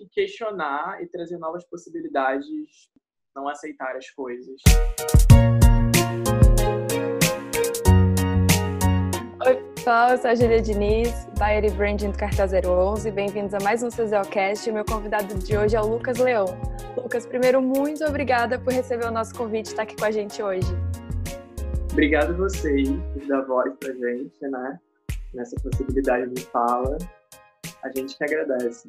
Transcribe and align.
que 0.00 0.08
questionar 0.08 1.02
e 1.02 1.06
trazer 1.06 1.36
novas 1.38 1.64
possibilidades, 1.64 2.46
não 3.36 3.46
aceitar 3.48 3.94
as 3.96 4.08
coisas. 4.10 4.60
Oi, 9.46 9.56
pessoal, 9.74 10.10
eu 10.10 10.18
sou 10.18 10.30
a 10.30 10.34
Julia 10.34 10.62
Diniz, 10.62 11.26
Buyer 11.38 11.64
e 11.64 11.70
Branding 11.70 12.12
do 12.12 12.18
Cartel 12.18 12.46
011. 12.46 13.10
Bem-vindos 13.10 13.52
a 13.52 13.58
mais 13.60 13.82
um 13.82 13.88
CZOcast. 13.88 14.70
O 14.70 14.72
meu 14.72 14.84
convidado 14.86 15.34
de 15.34 15.56
hoje 15.56 15.76
é 15.76 15.80
o 15.80 15.86
Lucas 15.86 16.18
Leão. 16.18 16.46
Lucas, 16.96 17.26
primeiro, 17.26 17.60
muito 17.60 18.02
obrigada 18.04 18.58
por 18.58 18.72
receber 18.72 19.06
o 19.06 19.10
nosso 19.10 19.34
convite 19.34 19.66
e 19.66 19.70
estar 19.70 19.82
aqui 19.82 19.96
com 19.96 20.04
a 20.06 20.10
gente 20.10 20.42
hoje. 20.42 20.68
Obrigado 21.92 22.32
a 22.32 22.36
vocês 22.36 22.88
por 22.88 23.26
dar 23.26 23.42
voz 23.42 23.74
pra 23.78 23.92
gente, 23.92 24.40
né? 24.48 24.80
Nessa 25.34 25.56
possibilidade 25.60 26.32
de 26.32 26.42
fala. 26.46 26.96
A 27.82 27.90
gente 27.94 28.16
que 28.16 28.24
agradece. 28.24 28.88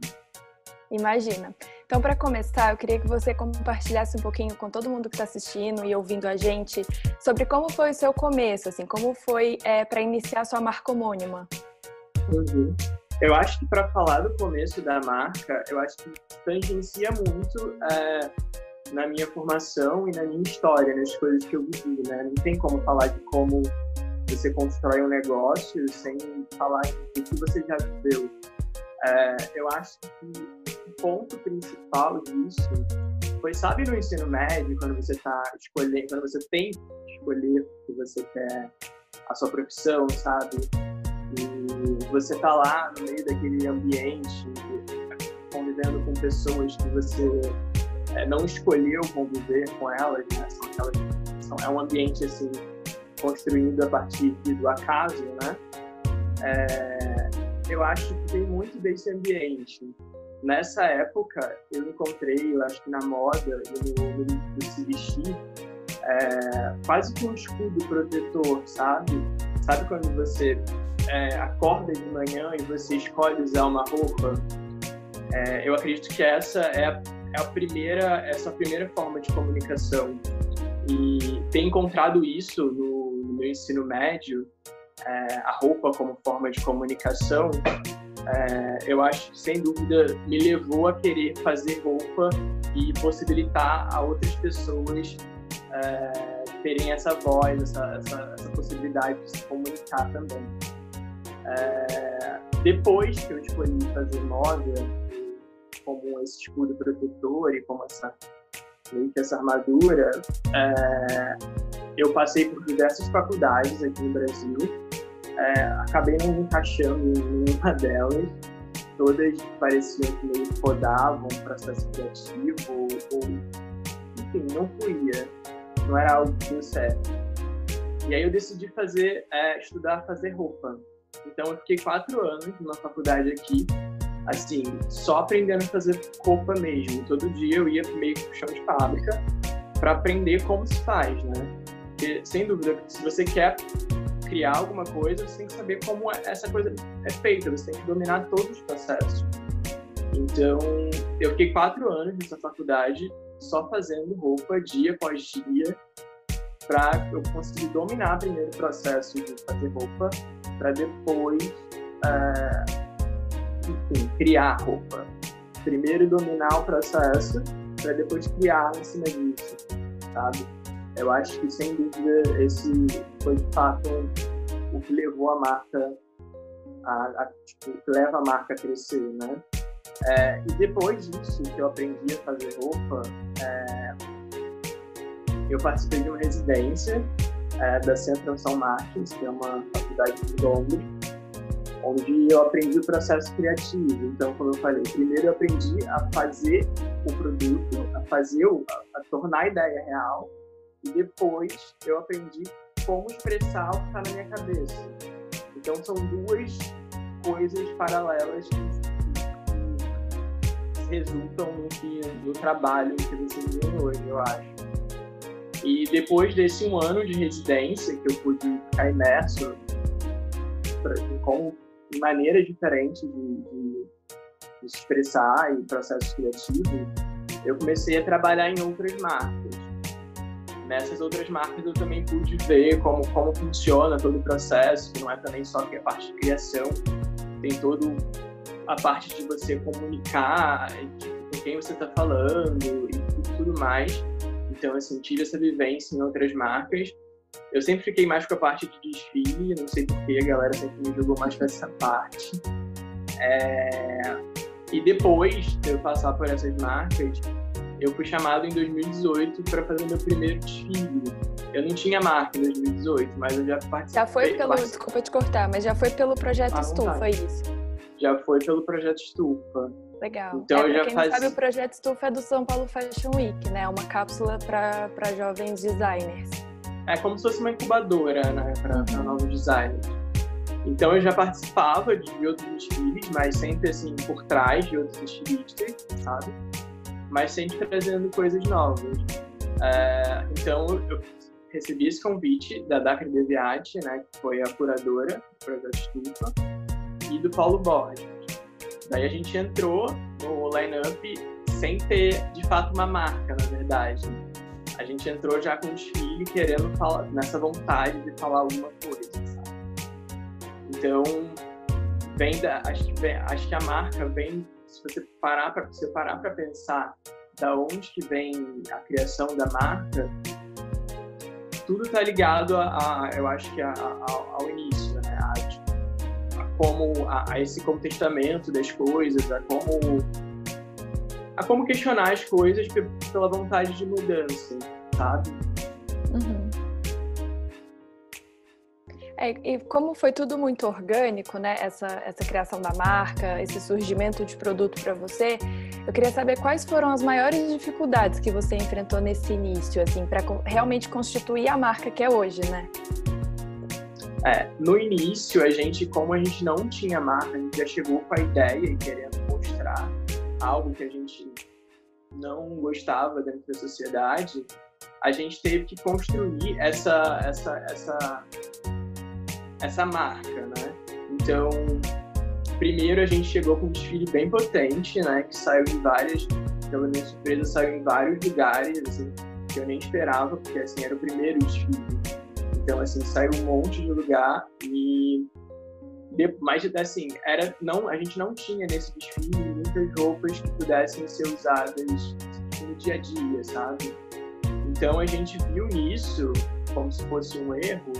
Imagina. 0.92 1.56
Então, 1.86 2.02
para 2.02 2.16
começar, 2.16 2.72
eu 2.72 2.78
queria 2.78 3.00
que 3.00 3.08
você 3.08 3.34
compartilhasse 3.34 4.18
um 4.18 4.22
pouquinho 4.22 4.54
com 4.56 4.70
todo 4.70 4.90
mundo 4.90 5.10
que 5.10 5.16
está 5.16 5.24
assistindo 5.24 5.86
e 5.86 5.96
ouvindo 5.96 6.28
a 6.28 6.36
gente 6.36 6.82
sobre 7.20 7.46
como 7.46 7.72
foi 7.72 7.92
o 7.92 7.94
seu 7.94 8.14
começo, 8.14 8.68
assim, 8.68 8.86
como 8.86 9.14
foi 9.14 9.58
é, 9.64 9.86
para 9.86 10.02
iniciar 10.02 10.44
sua 10.46 10.60
marca 10.60 10.92
homônima. 10.92 11.48
Uhum. 12.30 12.76
Eu 13.22 13.34
acho 13.36 13.60
que 13.60 13.66
para 13.68 13.88
falar 13.90 14.22
do 14.22 14.36
começo 14.36 14.82
da 14.82 15.00
marca, 15.02 15.64
eu 15.70 15.80
acho 15.80 15.96
que 15.98 16.12
tangencia 16.44 17.10
muito 17.12 17.76
é, 17.92 18.32
na 18.92 19.08
minha 19.08 19.28
formação 19.28 20.10
e 20.10 20.12
na 20.12 20.24
minha 20.24 20.42
história, 20.42 20.94
nas 20.96 21.16
coisas 21.18 21.46
que 21.46 21.56
eu 21.56 21.64
vivi, 21.64 22.02
né? 22.08 22.24
Não 22.24 22.36
tem 22.36 22.58
como 22.58 22.82
falar 22.82 23.08
de 23.08 23.20
como 23.32 23.62
você 24.28 24.52
constrói 24.54 25.02
um 25.02 25.08
negócio 25.08 25.88
sem 25.90 26.18
falar 26.58 26.82
do 27.16 27.22
que 27.22 27.36
você 27.36 27.64
já 27.68 27.78
viveu. 27.78 28.30
É, 29.06 29.36
eu 29.56 29.68
acho 29.70 30.00
que 30.00 30.61
ponto 31.02 31.38
principal 31.40 32.22
disso 32.24 32.70
foi, 33.42 33.54
sabe, 33.56 33.84
no 33.90 33.98
ensino 33.98 34.28
médio, 34.28 34.78
quando 34.80 34.96
você 34.96 35.14
está 35.14 35.42
escolhendo, 35.60 36.06
quando 36.10 36.22
você 36.22 36.40
tem 36.50 36.70
que 36.72 37.14
escolher 37.16 37.62
o 37.62 37.86
que 37.88 37.94
você 37.94 38.24
quer, 38.26 38.72
a 39.30 39.36
sua 39.36 39.50
profissão, 39.50 40.08
sabe? 40.10 40.58
E 41.38 42.06
você 42.12 42.38
tá 42.38 42.54
lá 42.54 42.94
no 42.98 43.06
meio 43.06 43.26
daquele 43.26 43.68
ambiente, 43.68 44.48
convivendo 45.52 46.06
com 46.06 46.14
pessoas 46.14 46.76
que 46.78 46.88
você 46.90 47.42
é, 48.16 48.28
não 48.28 48.46
escolheu 48.46 49.02
conviver 49.14 49.70
com 49.80 49.92
elas, 49.92 50.26
né? 50.38 50.48
São 50.50 50.66
aquelas, 50.70 50.96
são, 51.42 51.58
é 51.64 51.70
um 51.70 51.80
ambiente 51.80 52.24
assim 52.26 52.52
construído 53.20 53.84
a 53.84 53.90
partir 53.90 54.32
do 54.32 54.68
acaso, 54.68 55.24
né? 55.24 55.58
É, 56.44 57.30
eu 57.70 57.84
acho 57.84 58.14
que 58.14 58.34
tem 58.34 58.42
muito 58.42 58.78
desse 58.80 59.10
ambiente. 59.10 59.96
Nessa 60.44 60.86
época, 60.86 61.56
eu 61.72 61.90
encontrei, 61.90 62.56
eu 62.56 62.64
acho 62.64 62.82
que 62.84 62.90
na 62.90 63.00
moda 63.00 63.62
no, 63.98 64.26
no, 64.26 64.62
se 64.64 64.84
vestir, 64.86 65.36
é, 66.04 66.76
quase 66.86 67.14
que 67.14 67.28
um 67.28 67.34
escudo 67.34 67.86
protetor, 67.86 68.62
sabe? 68.66 69.14
Sabe 69.62 69.88
quando 69.88 70.16
você 70.16 70.58
é, 71.10 71.36
acorda 71.36 71.94
de 71.94 72.06
manhã 72.06 72.52
e 72.60 72.64
você 72.64 72.96
escolhe 72.96 73.44
usar 73.44 73.68
uma 73.68 73.84
roupa? 73.84 74.34
É, 75.34 75.68
eu 75.68 75.76
acredito 75.76 76.10
que 76.10 76.24
essa 76.24 76.62
é 76.62 76.86
a, 76.86 77.04
é 77.38 77.42
a 77.42 77.46
primeira, 77.46 78.26
essa 78.28 78.52
primeira 78.52 78.90
forma 78.90 79.22
de 79.22 79.32
comunicação. 79.32 80.20
E 80.90 81.40
ter 81.52 81.62
encontrado 81.62 82.26
isso 82.26 82.66
no, 82.66 83.12
no 83.28 83.34
meu 83.34 83.50
ensino 83.50 83.86
médio, 83.86 84.48
é, 85.06 85.36
a 85.38 85.60
roupa 85.62 85.92
como 85.92 86.18
forma 86.26 86.50
de 86.50 86.60
comunicação, 86.62 87.52
é, 88.28 88.80
eu 88.86 89.02
acho 89.02 89.32
que 89.32 89.40
sem 89.40 89.62
dúvida 89.62 90.06
me 90.28 90.40
levou 90.40 90.88
a 90.88 90.94
querer 90.94 91.36
fazer 91.40 91.82
roupa 91.82 92.30
e 92.76 92.94
possibilitar 93.02 93.94
a 93.94 94.02
outras 94.02 94.36
pessoas 94.36 95.18
é, 95.74 96.44
terem 96.64 96.92
essa 96.92 97.16
voz, 97.16 97.62
essa, 97.62 97.96
essa, 97.98 98.36
essa, 98.38 98.50
possibilidade 98.52 99.20
de 99.24 99.38
se 99.38 99.46
comunicar 99.46 100.12
também. 100.12 100.46
É, 101.46 102.40
depois 102.64 103.20
que 103.26 103.34
eu 103.34 103.40
escolhi 103.40 103.80
fazer 103.94 104.22
moda, 104.22 104.74
como 105.84 106.20
esse 106.22 106.42
escudo 106.42 106.76
protetor 106.76 107.56
e 107.56 107.62
como 107.62 107.86
essa 107.86 108.14
essa 109.16 109.38
armadura, 109.38 110.12
é, 110.54 111.38
eu 111.98 112.12
passei 112.12 112.50
por 112.50 112.66
diversas 112.66 113.08
faculdades 113.08 113.82
aqui 113.82 114.02
no 114.02 114.14
Brasil 114.14 114.58
é, 115.38 115.64
acabei 115.64 116.18
não 116.22 116.34
me 116.34 116.42
encaixando 116.42 117.20
em 117.20 117.44
nenhuma 117.44 117.74
delas. 117.74 118.30
Todas 118.98 119.42
pareciam 119.60 120.16
que 120.18 120.26
meio 120.28 120.50
rodavam 120.64 121.28
um 121.32 121.44
processo 121.44 121.88
criativo, 121.90 122.56
ou, 122.70 122.88
ou, 123.14 123.30
enfim, 124.20 124.46
não 124.54 124.70
fluía. 124.80 125.28
Não 125.88 125.98
era 125.98 126.14
algo 126.14 126.34
que 126.34 126.50
deu 126.50 126.62
certo. 126.62 127.10
E 128.08 128.16
aí 128.16 128.24
eu 128.24 128.30
decidi 128.30 128.68
fazer, 128.70 129.26
é, 129.32 129.60
estudar 129.60 130.06
fazer 130.06 130.32
roupa. 130.32 130.80
Então 131.26 131.52
eu 131.52 131.58
fiquei 131.60 131.78
quatro 131.78 132.22
anos 132.22 132.54
na 132.60 132.74
faculdade 132.76 133.32
aqui, 133.32 133.66
assim, 134.28 134.64
só 134.90 135.20
aprendendo 135.20 135.64
a 135.64 135.68
fazer 135.68 136.00
roupa 136.24 136.54
mesmo. 136.60 137.04
Todo 137.06 137.30
dia 137.32 137.58
eu 137.58 137.70
ia 137.70 137.82
meio 137.96 138.16
que 138.16 138.24
pro 138.26 138.36
chão 138.36 138.54
de 138.54 138.62
fábrica 138.66 139.24
para 139.80 139.94
aprender 139.94 140.44
como 140.44 140.66
se 140.66 140.80
faz, 140.84 141.24
né? 141.24 141.64
Porque, 141.90 142.22
sem 142.24 142.48
dúvida, 142.48 142.80
se 142.88 143.02
você 143.04 143.24
quer 143.24 143.56
criar 144.32 144.56
alguma 144.56 144.86
coisa, 144.86 145.28
você 145.28 145.40
tem 145.40 145.48
que 145.48 145.54
saber 145.54 145.80
como 145.86 146.10
essa 146.10 146.50
coisa 146.50 146.74
é 147.06 147.12
feita, 147.12 147.52
você 147.52 147.72
tem 147.72 147.82
que 147.82 147.86
dominar 147.86 148.30
todos 148.30 148.50
os 148.50 148.62
processos. 148.62 149.26
Então, 150.14 150.58
eu 151.20 151.32
fiquei 151.32 151.52
quatro 151.52 151.92
anos 151.92 152.16
nessa 152.18 152.38
faculdade 152.38 153.12
só 153.40 153.68
fazendo 153.70 154.16
roupa 154.16 154.62
dia 154.62 154.94
após 154.94 155.22
dia 155.24 155.76
para 156.66 157.10
eu 157.12 157.22
conseguir 157.34 157.68
dominar 157.74 158.20
primeiro 158.20 158.48
o 158.48 158.58
processo 158.58 159.16
de 159.16 159.36
fazer 159.44 159.68
roupa 159.68 160.10
para 160.58 160.72
depois, 160.72 161.54
é, 162.06 162.66
enfim, 163.60 164.08
criar 164.18 164.62
roupa. 164.62 165.06
Primeiro 165.66 166.08
dominar 166.08 166.54
o 166.54 166.64
processo 166.64 167.44
para 167.82 167.94
depois 167.94 168.28
criar 168.28 168.72
em 168.78 168.84
cima 168.84 169.04
disso, 169.04 169.58
sabe? 170.14 170.61
Eu 170.98 171.12
acho 171.12 171.40
que, 171.40 171.50
sem 171.50 171.76
dúvida, 171.76 172.44
esse 172.44 172.72
foi 173.24 173.36
de 173.36 173.54
fato 173.54 173.90
o 174.74 174.80
que 174.80 174.94
levou 174.94 175.32
a 175.32 175.40
marca 175.40 175.98
a, 176.84 176.94
a 176.94 177.32
tipo, 177.46 177.78
que 177.78 177.92
leva 177.92 178.18
a 178.18 178.22
marca 178.22 178.54
a 178.54 178.58
crescer, 178.58 179.02
né? 179.22 179.42
É, 180.08 180.40
e 180.40 180.54
depois 180.56 181.10
disso, 181.10 181.44
que 181.44 181.60
eu 181.60 181.68
aprendi 181.68 182.16
a 182.16 182.18
fazer 182.24 182.56
roupa, 182.60 183.02
é, 183.44 183.96
eu 185.50 185.58
participei 185.60 186.02
de 186.02 186.10
uma 186.10 186.18
residência 186.18 187.04
é, 187.60 187.80
da 187.80 187.96
Central 187.96 188.38
São 188.38 188.56
Martins, 188.56 189.14
que 189.14 189.26
é 189.26 189.30
uma 189.30 189.64
faculdade 189.74 190.22
de 190.26 190.44
Londres, 190.44 190.82
onde 191.84 192.28
eu 192.32 192.42
aprendi 192.42 192.80
o 192.80 192.86
processo 192.86 193.34
criativo. 193.36 194.06
Então, 194.06 194.34
como 194.36 194.52
eu 194.52 194.56
falei, 194.56 194.82
primeiro 194.84 195.28
eu 195.28 195.32
aprendi 195.32 195.88
a 195.88 196.10
fazer 196.14 196.68
o 197.08 197.14
produto, 197.14 197.78
a 197.96 198.02
fazer, 198.06 198.46
a, 198.46 199.00
a 199.00 199.04
tornar 199.12 199.42
a 199.42 199.48
ideia 199.48 199.86
real, 199.86 200.30
e 200.84 200.90
depois 200.92 201.76
eu 201.86 202.00
aprendi 202.00 202.44
como 202.86 203.08
expressar 203.08 203.70
o 203.70 203.80
que 203.80 203.88
está 203.88 204.02
na 204.02 204.12
minha 204.12 204.26
cabeça. 204.30 204.90
Então 205.56 205.76
são 205.76 205.96
duas 205.96 206.58
coisas 207.24 207.70
paralelas 207.78 208.48
que, 208.50 208.56
que 210.74 210.90
resultam 210.90 211.52
no, 211.54 211.68
que, 211.70 212.02
no 212.26 212.34
trabalho 212.34 212.96
que 212.96 213.16
vocês 213.16 213.56
vivem 213.56 213.80
hoje, 213.82 214.02
eu 214.08 214.20
acho. 214.20 214.52
E 215.64 215.84
depois 215.86 216.34
desse 216.34 216.66
um 216.66 216.82
ano 216.82 217.06
de 217.06 217.14
residência, 217.14 217.96
que 217.98 218.12
eu 218.12 218.16
pude 218.22 218.60
ficar 218.72 218.90
imerso 218.90 219.56
com 221.22 221.54
maneiras 222.00 222.48
diferentes 222.48 223.02
de, 223.02 223.08
de, 223.12 223.86
de 224.64 224.70
se 224.70 224.78
expressar 224.78 225.54
e 225.54 225.64
processos 225.64 226.12
criativos, 226.16 226.88
eu 227.46 227.56
comecei 227.58 227.98
a 227.98 228.04
trabalhar 228.04 228.50
em 228.50 228.60
outras 228.62 229.00
marcas 229.00 229.61
nessas 230.72 231.02
outras 231.02 231.30
marcas 231.30 231.66
eu 231.66 231.74
também 231.74 232.06
pude 232.06 232.38
ver 232.48 232.80
como, 232.80 233.06
como 233.10 233.36
funciona 233.36 233.98
todo 233.98 234.18
o 234.18 234.24
processo, 234.24 234.94
que 234.94 235.02
não 235.02 235.12
é 235.12 235.18
também 235.18 235.44
só 235.44 235.64
que 235.64 235.76
a 235.76 235.82
parte 235.82 236.08
de 236.08 236.14
criação, 236.14 236.64
tem 237.42 237.52
todo 237.60 237.98
a 238.68 238.76
parte 238.78 239.14
de 239.14 239.28
você 239.28 239.58
comunicar 239.58 240.72
com 240.74 241.42
quem 241.44 241.58
você 241.58 241.74
está 241.74 241.90
falando 241.90 242.88
e, 242.90 243.36
tudo 243.36 243.60
mais. 243.60 244.02
Então, 244.50 244.74
assim, 244.76 245.02
tive 245.02 245.24
essa 245.24 245.38
vivência 245.38 245.98
em 245.98 246.02
outras 246.02 246.34
marcas. 246.34 246.96
Eu 247.52 247.62
sempre 247.62 247.84
fiquei 247.84 248.06
mais 248.06 248.26
com 248.26 248.36
a 248.36 248.38
parte 248.38 248.68
de 248.68 248.92
desfile, 248.92 249.56
não 249.60 249.68
sei 249.68 249.86
porquê, 249.86 250.20
a 250.22 250.26
galera 250.26 250.54
sempre 250.54 250.90
me 250.90 250.96
jogou 250.96 251.18
mais 251.20 251.36
para 251.36 251.48
essa 251.48 251.68
parte. 251.80 252.42
É... 253.20 254.00
E 254.72 254.80
depois 254.82 255.58
de 255.58 255.72
eu 255.72 255.80
passar 255.80 256.14
por 256.14 256.28
essas 256.30 256.56
marcas, 256.62 257.20
eu 257.82 257.92
fui 257.96 258.06
chamado 258.06 258.46
em 258.46 258.50
2018 258.50 259.44
para 259.50 259.66
fazer 259.66 259.88
meu 259.88 259.98
primeiro 259.98 260.40
desfile. 260.40 261.02
Eu 261.52 261.64
não 261.64 261.74
tinha 261.74 262.00
marca 262.00 262.38
em 262.38 262.44
2018, 262.44 263.14
mas 263.18 263.38
eu 263.38 263.46
já 263.46 263.58
participei. 263.58 263.94
Já 263.94 264.08
foi 264.08 264.34
pelo, 264.34 264.50
participei. 264.50 264.78
desculpa 264.78 265.02
te 265.02 265.12
cortar, 265.12 265.50
mas 265.50 265.64
já 265.64 265.74
foi 265.74 265.90
pelo 265.90 266.14
projeto 266.14 266.62
Estufa, 266.62 267.08
é 267.08 267.10
isso? 267.10 267.44
Já 268.00 268.18
foi 268.20 268.38
pelo 268.40 268.62
projeto 268.62 268.98
Estufa. 268.98 269.72
Legal. 270.00 270.38
Então, 270.38 270.60
é, 270.60 270.70
eu 270.70 270.74
já 270.76 270.86
quem 270.86 270.94
faz... 270.94 271.12
sabe, 271.12 271.28
o 271.28 271.32
projeto 271.32 271.74
Estufa 271.74 272.08
é 272.08 272.12
do 272.12 272.22
São 272.22 272.46
Paulo 272.46 272.68
Fashion 272.68 273.12
Week, 273.16 273.50
né? 273.50 273.68
Uma 273.68 273.84
cápsula 273.86 274.38
para 274.46 275.16
jovens 275.18 275.64
designers. 275.64 276.30
É 276.88 276.96
como 276.98 277.18
se 277.18 277.24
fosse 277.24 277.40
uma 277.40 277.50
incubadora, 277.50 278.32
né? 278.32 278.54
Para 278.62 279.04
novos 279.04 279.28
designers. 279.28 279.88
Então 280.68 280.96
eu 280.96 281.02
já 281.02 281.12
participava 281.12 281.98
de 281.98 282.28
outros 282.28 282.48
desfiles, 282.52 283.10
mas 283.12 283.38
sempre 283.38 283.72
assim 283.72 283.96
por 284.06 284.24
trás 284.26 284.66
de 284.68 284.78
outros 284.78 285.02
estilistas, 285.02 285.76
sabe? 286.04 286.32
Mas 287.12 287.32
sempre 287.32 287.66
trazendo 287.68 288.10
coisas 288.10 288.44
novas. 288.46 288.98
É, 289.62 290.26
então 290.32 290.66
eu 290.90 291.00
recebi 291.50 291.88
esse 291.88 292.02
convite 292.02 292.64
da 292.64 292.80
Dacre 292.80 293.10
Deviati, 293.10 293.80
né, 293.84 294.04
que 294.12 294.20
foi 294.20 294.42
a 294.42 294.48
curadora 294.54 295.16
do 295.18 295.46
projeto 295.46 295.76
Estufa, 295.76 296.34
e 297.12 297.20
do 297.20 297.30
Paulo 297.30 297.60
Borges. 297.60 298.08
Daí 298.90 299.06
a 299.06 299.10
gente 299.10 299.38
entrou 299.38 299.88
no 300.24 300.50
line-up 300.50 301.14
sem 301.60 301.78
ter, 301.78 302.32
de 302.32 302.46
fato, 302.48 302.74
uma 302.74 302.88
marca, 302.88 303.36
na 303.40 303.46
verdade. 303.58 304.08
A 304.78 304.84
gente 304.84 305.08
entrou 305.08 305.40
já 305.42 305.58
com 305.58 305.68
o 305.68 305.72
desfile 305.72 306.24
querendo 306.26 306.76
falar, 306.78 307.04
nessa 307.12 307.38
vontade 307.38 308.02
de 308.02 308.20
falar 308.20 308.40
alguma 308.40 308.70
coisa, 308.84 309.12
sabe? 309.14 309.50
Então, 310.76 311.04
vem 312.18 312.42
da, 312.42 312.62
acho 312.66 312.86
que, 312.86 313.00
vem, 313.00 313.16
acho 313.16 313.48
que 313.48 313.56
a 313.56 313.62
marca 313.62 314.08
vem, 314.10 314.48
se 314.82 314.94
você 314.94 315.02
parar 315.22 315.52
para 315.52 315.68
você 315.68 315.88
parar 315.88 316.18
para 316.18 316.32
pensar 316.32 316.96
da 317.40 317.56
onde 317.56 317.92
que 317.92 318.02
vem 318.08 318.62
a 318.72 318.78
criação 318.80 319.28
da 319.38 319.46
marca, 319.52 320.10
tudo 321.66 321.84
está 321.84 322.02
ligado 322.02 322.58
a, 322.58 323.06
a, 323.06 323.10
eu 323.16 323.28
acho 323.28 323.54
que 323.54 323.62
a, 323.62 323.74
ao 323.78 324.50
início, 324.50 324.96
né? 324.96 325.20
A, 325.22 326.42
a 326.42 326.46
como 326.58 327.08
a, 327.10 327.40
esse 327.40 327.62
contestamento 327.62 328.52
das 328.52 328.72
coisas, 328.72 329.32
a 329.32 329.40
como 329.42 330.00
a 331.38 331.44
como 331.44 331.66
questionar 331.66 332.12
as 332.12 332.26
coisas 332.26 332.68
pela 333.12 333.30
vontade 333.30 333.74
de 333.74 333.86
mudança, 333.86 334.58
sabe? 334.96 335.30
Uhum. 336.12 336.51
É, 339.22 339.36
e 339.44 339.60
como 339.60 339.94
foi 339.94 340.12
tudo 340.12 340.36
muito 340.36 340.66
orgânico, 340.66 341.38
né? 341.38 341.56
Essa, 341.60 341.86
essa 342.04 342.26
criação 342.26 342.60
da 342.60 342.74
marca, 342.74 343.40
esse 343.40 343.62
surgimento 343.62 344.26
de 344.26 344.36
produto 344.36 344.82
para 344.82 344.96
você, 344.96 345.38
eu 345.86 345.94
queria 345.94 346.10
saber 346.10 346.40
quais 346.40 346.66
foram 346.66 346.90
as 346.90 347.04
maiores 347.04 347.54
dificuldades 347.54 348.20
que 348.20 348.32
você 348.32 348.56
enfrentou 348.56 349.00
nesse 349.00 349.34
início, 349.34 349.80
assim, 349.80 350.08
para 350.08 350.22
realmente 350.44 350.90
constituir 350.90 351.48
a 351.50 351.56
marca 351.56 351.92
que 351.92 352.04
é 352.04 352.10
hoje, 352.10 352.42
né? 352.50 352.68
É, 354.26 354.50
no 354.60 354.76
início, 354.76 355.44
a 355.44 355.52
gente, 355.52 355.86
como 355.86 356.14
a 356.14 356.18
gente 356.18 356.44
não 356.44 356.68
tinha 356.68 357.00
marca, 357.00 357.38
a 357.38 357.38
gente 357.38 357.58
já 357.60 357.66
chegou 357.68 358.00
com 358.00 358.20
a 358.20 358.24
ideia 358.24 358.66
e 358.66 358.76
querendo 358.76 359.20
mostrar 359.30 359.88
algo 360.42 360.74
que 360.74 360.84
a 360.84 360.90
gente 360.90 361.32
não 362.12 362.56
gostava 362.56 363.22
dentro 363.22 363.44
da 363.48 363.54
sociedade, 363.54 364.44
a 365.04 365.12
gente 365.12 365.40
teve 365.44 365.66
que 365.66 365.76
construir 365.84 366.60
essa, 366.60 367.22
essa, 367.24 367.58
essa 367.70 368.24
essa 369.62 369.86
marca, 369.86 370.48
né? 370.48 370.74
Então, 371.12 371.50
primeiro 372.58 373.02
a 373.02 373.06
gente 373.06 373.28
chegou 373.28 373.58
com 373.58 373.68
um 373.68 373.72
desfile 373.72 374.06
bem 374.12 374.30
potente, 374.30 375.00
né? 375.02 375.24
Que 375.24 375.36
saiu 375.36 375.66
em 375.70 375.82
várias, 375.82 376.28
pela 376.70 376.88
minha 376.88 377.06
surpresa, 377.06 377.46
saiu 377.46 377.78
em 377.78 377.84
vários 377.84 378.26
lugares, 378.26 378.82
assim, 378.88 379.12
que 379.48 379.60
eu 379.60 379.66
nem 379.66 379.78
esperava, 379.78 380.38
porque 380.38 380.60
assim 380.60 380.86
era 380.86 380.96
o 380.96 381.00
primeiro 381.00 381.40
desfile. 381.40 381.78
Então, 382.58 382.80
assim, 382.80 383.02
saiu 383.02 383.32
um 383.42 383.46
monte 383.46 383.82
de 383.82 383.92
lugar 383.92 384.46
e 384.64 385.28
mas 386.42 386.64
assim 386.76 387.08
era 387.26 387.56
não 387.62 387.88
a 387.88 387.96
gente 387.96 388.20
não 388.20 388.34
tinha 388.34 388.68
nesse 388.68 388.94
desfile 388.98 389.38
muitas 389.56 389.90
roupas 389.98 390.42
que 390.42 390.52
pudessem 390.52 391.08
ser 391.08 391.28
usadas 391.28 392.16
no 392.62 392.76
dia 392.76 392.96
a 392.96 392.98
dia 392.98 393.44
sabe 393.44 393.96
então 394.70 395.00
a 395.00 395.06
gente 395.06 395.38
viu 395.54 395.68
nisso 395.68 396.32
como 396.74 396.92
se 396.92 397.06
fosse 397.08 397.40
um 397.40 397.56
erro 397.56 397.94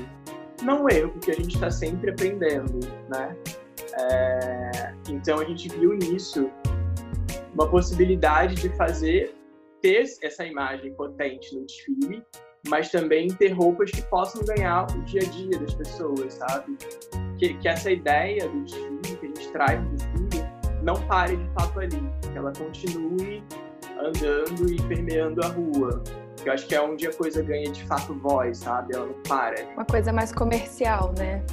não 0.64 0.90
erro, 0.90 1.12
porque 1.12 1.32
a 1.32 1.36
gente 1.36 1.56
está 1.56 1.70
sempre 1.70 2.12
aprendendo, 2.12 2.80
né? 3.10 3.36
É, 4.00 4.94
então 5.10 5.40
a 5.40 5.46
gente 5.46 5.68
viu 5.70 5.94
nisso 5.94 6.50
uma 7.54 7.70
possibilidade 7.70 8.56
de 8.56 8.70
fazer 8.78 9.36
ter 9.82 10.06
essa 10.22 10.46
imagem 10.46 10.94
potente 10.94 11.56
no 11.56 11.66
desfile, 11.66 12.24
mas 12.68 12.92
também 12.92 13.28
ter 13.28 13.50
roupas 13.50 13.90
que 13.92 14.02
possam 14.04 14.44
ganhar 14.46 14.86
o 14.92 15.02
dia 15.02 15.22
a 15.22 15.26
dia 15.26 15.60
das 15.60 15.74
pessoas, 15.74 16.34
sabe? 16.36 16.78
Que, 17.38 17.56
que 17.56 17.68
essa 17.68 17.92
ideia 17.92 18.48
do 18.48 18.62
desfile 18.64 19.00
que 19.20 19.26
a 19.26 19.30
gente 19.30 19.52
traz 19.52 19.82
no 19.82 19.90
desfile 19.96 20.52
não 20.84 20.96
pare 21.08 21.36
de 21.36 21.50
fato 21.54 21.80
ali, 21.80 22.02
que 22.22 22.38
ela 22.38 22.54
continue 22.54 23.44
andando 24.00 24.72
e 24.72 24.82
permeando 24.84 25.44
a 25.44 25.48
rua. 25.48 26.04
Eu 26.46 26.54
acho 26.54 26.68
que 26.68 26.76
é 26.76 26.82
onde 26.82 27.08
a 27.08 27.14
coisa 27.14 27.42
ganha 27.44 27.72
de 27.72 27.84
fato 27.86 28.14
voz, 28.16 28.60
sabe? 28.60 28.96
Ela 28.96 29.06
não 29.06 29.22
para. 29.24 29.64
Uma 29.74 29.86
coisa 29.86 30.12
mais 30.12 30.32
comercial, 30.32 31.14
né? 31.18 31.44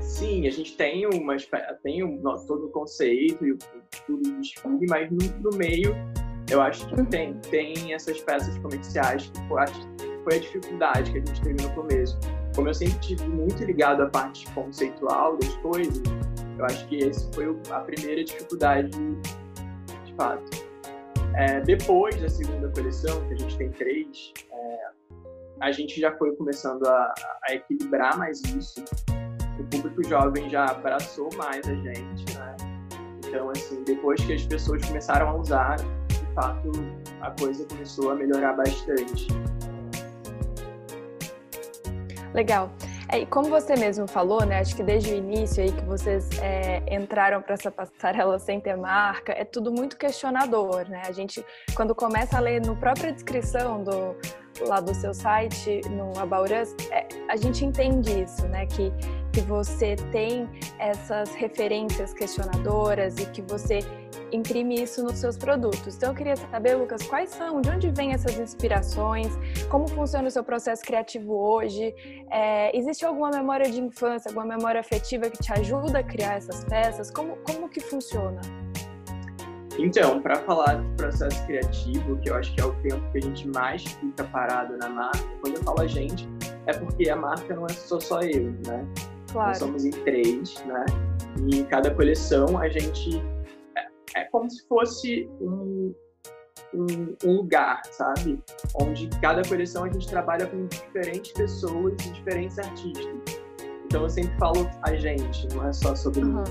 Sim, 0.00 0.46
a 0.46 0.50
gente 0.50 0.76
tem 0.76 1.06
uma 1.06 1.36
tem 1.82 2.04
um, 2.04 2.22
todo 2.46 2.66
o 2.66 2.68
conceito 2.70 3.44
e 3.44 3.56
tudo 4.06 4.22
do 4.22 4.40
desfile, 4.40 4.86
mas 4.88 5.10
no, 5.10 5.50
no, 5.50 5.56
meio 5.56 5.96
eu 6.48 6.60
acho 6.60 6.86
que 6.86 6.94
uhum. 6.94 7.04
tem, 7.06 7.34
tem 7.50 7.94
essas 7.94 8.20
peças 8.20 8.56
comerciais 8.58 9.30
que 9.30 9.50
eu 9.50 9.58
acho 9.58 9.80
foi 10.24 10.36
a 10.36 10.38
dificuldade 10.38 11.12
que 11.12 11.18
a 11.18 11.20
gente 11.20 11.42
teve 11.42 11.62
no 11.62 11.74
começo. 11.74 12.18
Como 12.54 12.68
eu 12.68 12.74
sempre 12.74 12.98
tive 13.00 13.28
muito 13.28 13.62
ligado 13.64 14.02
à 14.02 14.08
parte 14.08 14.50
conceitual 14.52 15.36
das 15.36 15.54
coisas, 15.56 16.02
eu 16.58 16.64
acho 16.64 16.86
que 16.88 16.96
esse 16.96 17.28
foi 17.32 17.54
a 17.70 17.80
primeira 17.80 18.24
dificuldade 18.24 18.90
de 18.90 20.14
fato. 20.14 20.73
É, 21.36 21.60
depois 21.60 22.20
da 22.20 22.28
segunda 22.28 22.68
coleção, 22.68 23.26
que 23.26 23.34
a 23.34 23.36
gente 23.36 23.58
tem 23.58 23.70
três, 23.70 24.32
é, 24.52 24.78
a 25.60 25.72
gente 25.72 26.00
já 26.00 26.16
foi 26.16 26.34
começando 26.36 26.86
a, 26.86 27.14
a, 27.48 27.54
equilibrar 27.54 28.16
mais 28.16 28.40
isso. 28.42 28.84
O 29.58 29.64
público 29.64 30.04
jovem 30.08 30.48
já 30.48 30.66
abraçou 30.66 31.28
mais 31.36 31.66
a 31.68 31.74
gente, 31.74 32.36
né? 32.36 32.56
Então, 33.26 33.50
assim, 33.50 33.82
depois 33.82 34.24
que 34.24 34.32
as 34.32 34.46
pessoas 34.46 34.84
começaram 34.84 35.28
a 35.28 35.36
usar, 35.36 35.76
de 35.76 36.34
fato, 36.34 36.70
a 37.20 37.30
coisa 37.32 37.66
começou 37.66 38.12
a 38.12 38.14
melhorar 38.14 38.52
bastante. 38.52 39.26
Legal. 42.32 42.70
É, 43.14 43.20
e 43.20 43.26
como 43.26 43.48
você 43.48 43.76
mesmo 43.76 44.08
falou, 44.08 44.44
né? 44.44 44.58
Acho 44.58 44.74
que 44.74 44.82
desde 44.82 45.12
o 45.12 45.16
início 45.16 45.62
aí 45.62 45.70
que 45.70 45.84
vocês 45.84 46.28
é, 46.40 46.82
entraram 46.92 47.40
para 47.40 47.54
essa 47.54 47.70
passarela 47.70 48.40
sem 48.40 48.58
ter 48.60 48.76
marca, 48.76 49.32
é 49.32 49.44
tudo 49.44 49.70
muito 49.70 49.96
questionador, 49.96 50.88
né? 50.88 51.00
A 51.06 51.12
gente, 51.12 51.44
quando 51.76 51.94
começa 51.94 52.36
a 52.36 52.40
ler 52.40 52.60
no 52.60 52.74
própria 52.74 53.12
descrição 53.12 53.84
do 53.84 54.16
lá 54.60 54.80
do 54.80 54.94
seu 54.94 55.12
site, 55.12 55.80
no 55.90 56.18
Abauras, 56.18 56.74
é, 56.90 57.06
a 57.28 57.36
gente 57.36 57.64
entende 57.64 58.22
isso, 58.22 58.46
né? 58.48 58.66
Que, 58.66 58.92
que 59.32 59.40
você 59.40 59.96
tem 60.12 60.48
essas 60.78 61.34
referências 61.34 62.12
questionadoras 62.12 63.18
e 63.18 63.26
que 63.26 63.42
você 63.42 63.80
imprime 64.32 64.82
isso 64.82 65.02
nos 65.02 65.18
seus 65.18 65.36
produtos. 65.36 65.96
Então 65.96 66.10
eu 66.10 66.14
queria 66.14 66.36
saber, 66.36 66.74
Lucas, 66.74 67.02
quais 67.06 67.30
são, 67.30 67.60
de 67.60 67.70
onde 67.70 67.90
vêm 67.90 68.12
essas 68.12 68.38
inspirações, 68.38 69.28
como 69.70 69.88
funciona 69.88 70.28
o 70.28 70.30
seu 70.30 70.42
processo 70.42 70.82
criativo 70.82 71.34
hoje? 71.34 71.94
É, 72.30 72.76
existe 72.76 73.04
alguma 73.04 73.30
memória 73.30 73.70
de 73.70 73.80
infância, 73.80 74.28
alguma 74.28 74.56
memória 74.56 74.80
afetiva 74.80 75.30
que 75.30 75.38
te 75.38 75.52
ajuda 75.52 76.00
a 76.00 76.02
criar 76.02 76.34
essas 76.34 76.64
peças? 76.64 77.10
Como, 77.10 77.36
como 77.44 77.68
que 77.68 77.80
funciona? 77.80 78.40
Então, 79.78 80.22
para 80.22 80.36
falar 80.36 80.74
do 80.74 80.96
processo 80.96 81.44
criativo, 81.46 82.16
que 82.18 82.30
eu 82.30 82.36
acho 82.36 82.54
que 82.54 82.60
é 82.60 82.64
o 82.64 82.72
tempo 82.82 83.10
que 83.10 83.18
a 83.18 83.20
gente 83.20 83.48
mais 83.48 83.82
fica 83.82 84.24
parado 84.24 84.76
na 84.78 84.88
marca, 84.88 85.24
quando 85.40 85.56
eu 85.56 85.62
falo 85.62 85.80
a 85.80 85.86
gente, 85.86 86.28
é 86.66 86.72
porque 86.72 87.08
a 87.10 87.16
marca 87.16 87.54
não 87.54 87.66
é 87.66 87.72
só, 87.72 87.98
só 87.98 88.20
eu, 88.20 88.52
né? 88.66 88.86
Claro. 89.32 89.48
Nós 89.48 89.58
somos 89.58 89.84
em 89.84 89.90
três, 89.90 90.64
né? 90.64 90.84
E 91.48 91.58
em 91.58 91.64
cada 91.64 91.92
coleção 91.92 92.56
a 92.56 92.68
gente 92.68 93.20
é 94.16 94.24
como 94.30 94.48
se 94.48 94.64
fosse 94.68 95.28
um, 95.40 95.92
um, 96.72 97.16
um, 97.24 97.36
lugar, 97.36 97.82
sabe? 97.86 98.40
Onde 98.80 99.08
cada 99.20 99.42
coleção 99.42 99.84
a 99.84 99.88
gente 99.90 100.06
trabalha 100.06 100.46
com 100.46 100.66
diferentes 100.66 101.32
pessoas 101.32 101.94
e 102.06 102.10
diferentes 102.10 102.58
artistas. 102.60 103.06
Então 103.86 104.04
eu 104.04 104.10
sempre 104.10 104.36
falo 104.38 104.70
a 104.82 104.94
gente, 104.94 105.48
não 105.54 105.66
é 105.66 105.72
só 105.72 105.96
sobre 105.96 106.20
uhum. 106.20 106.44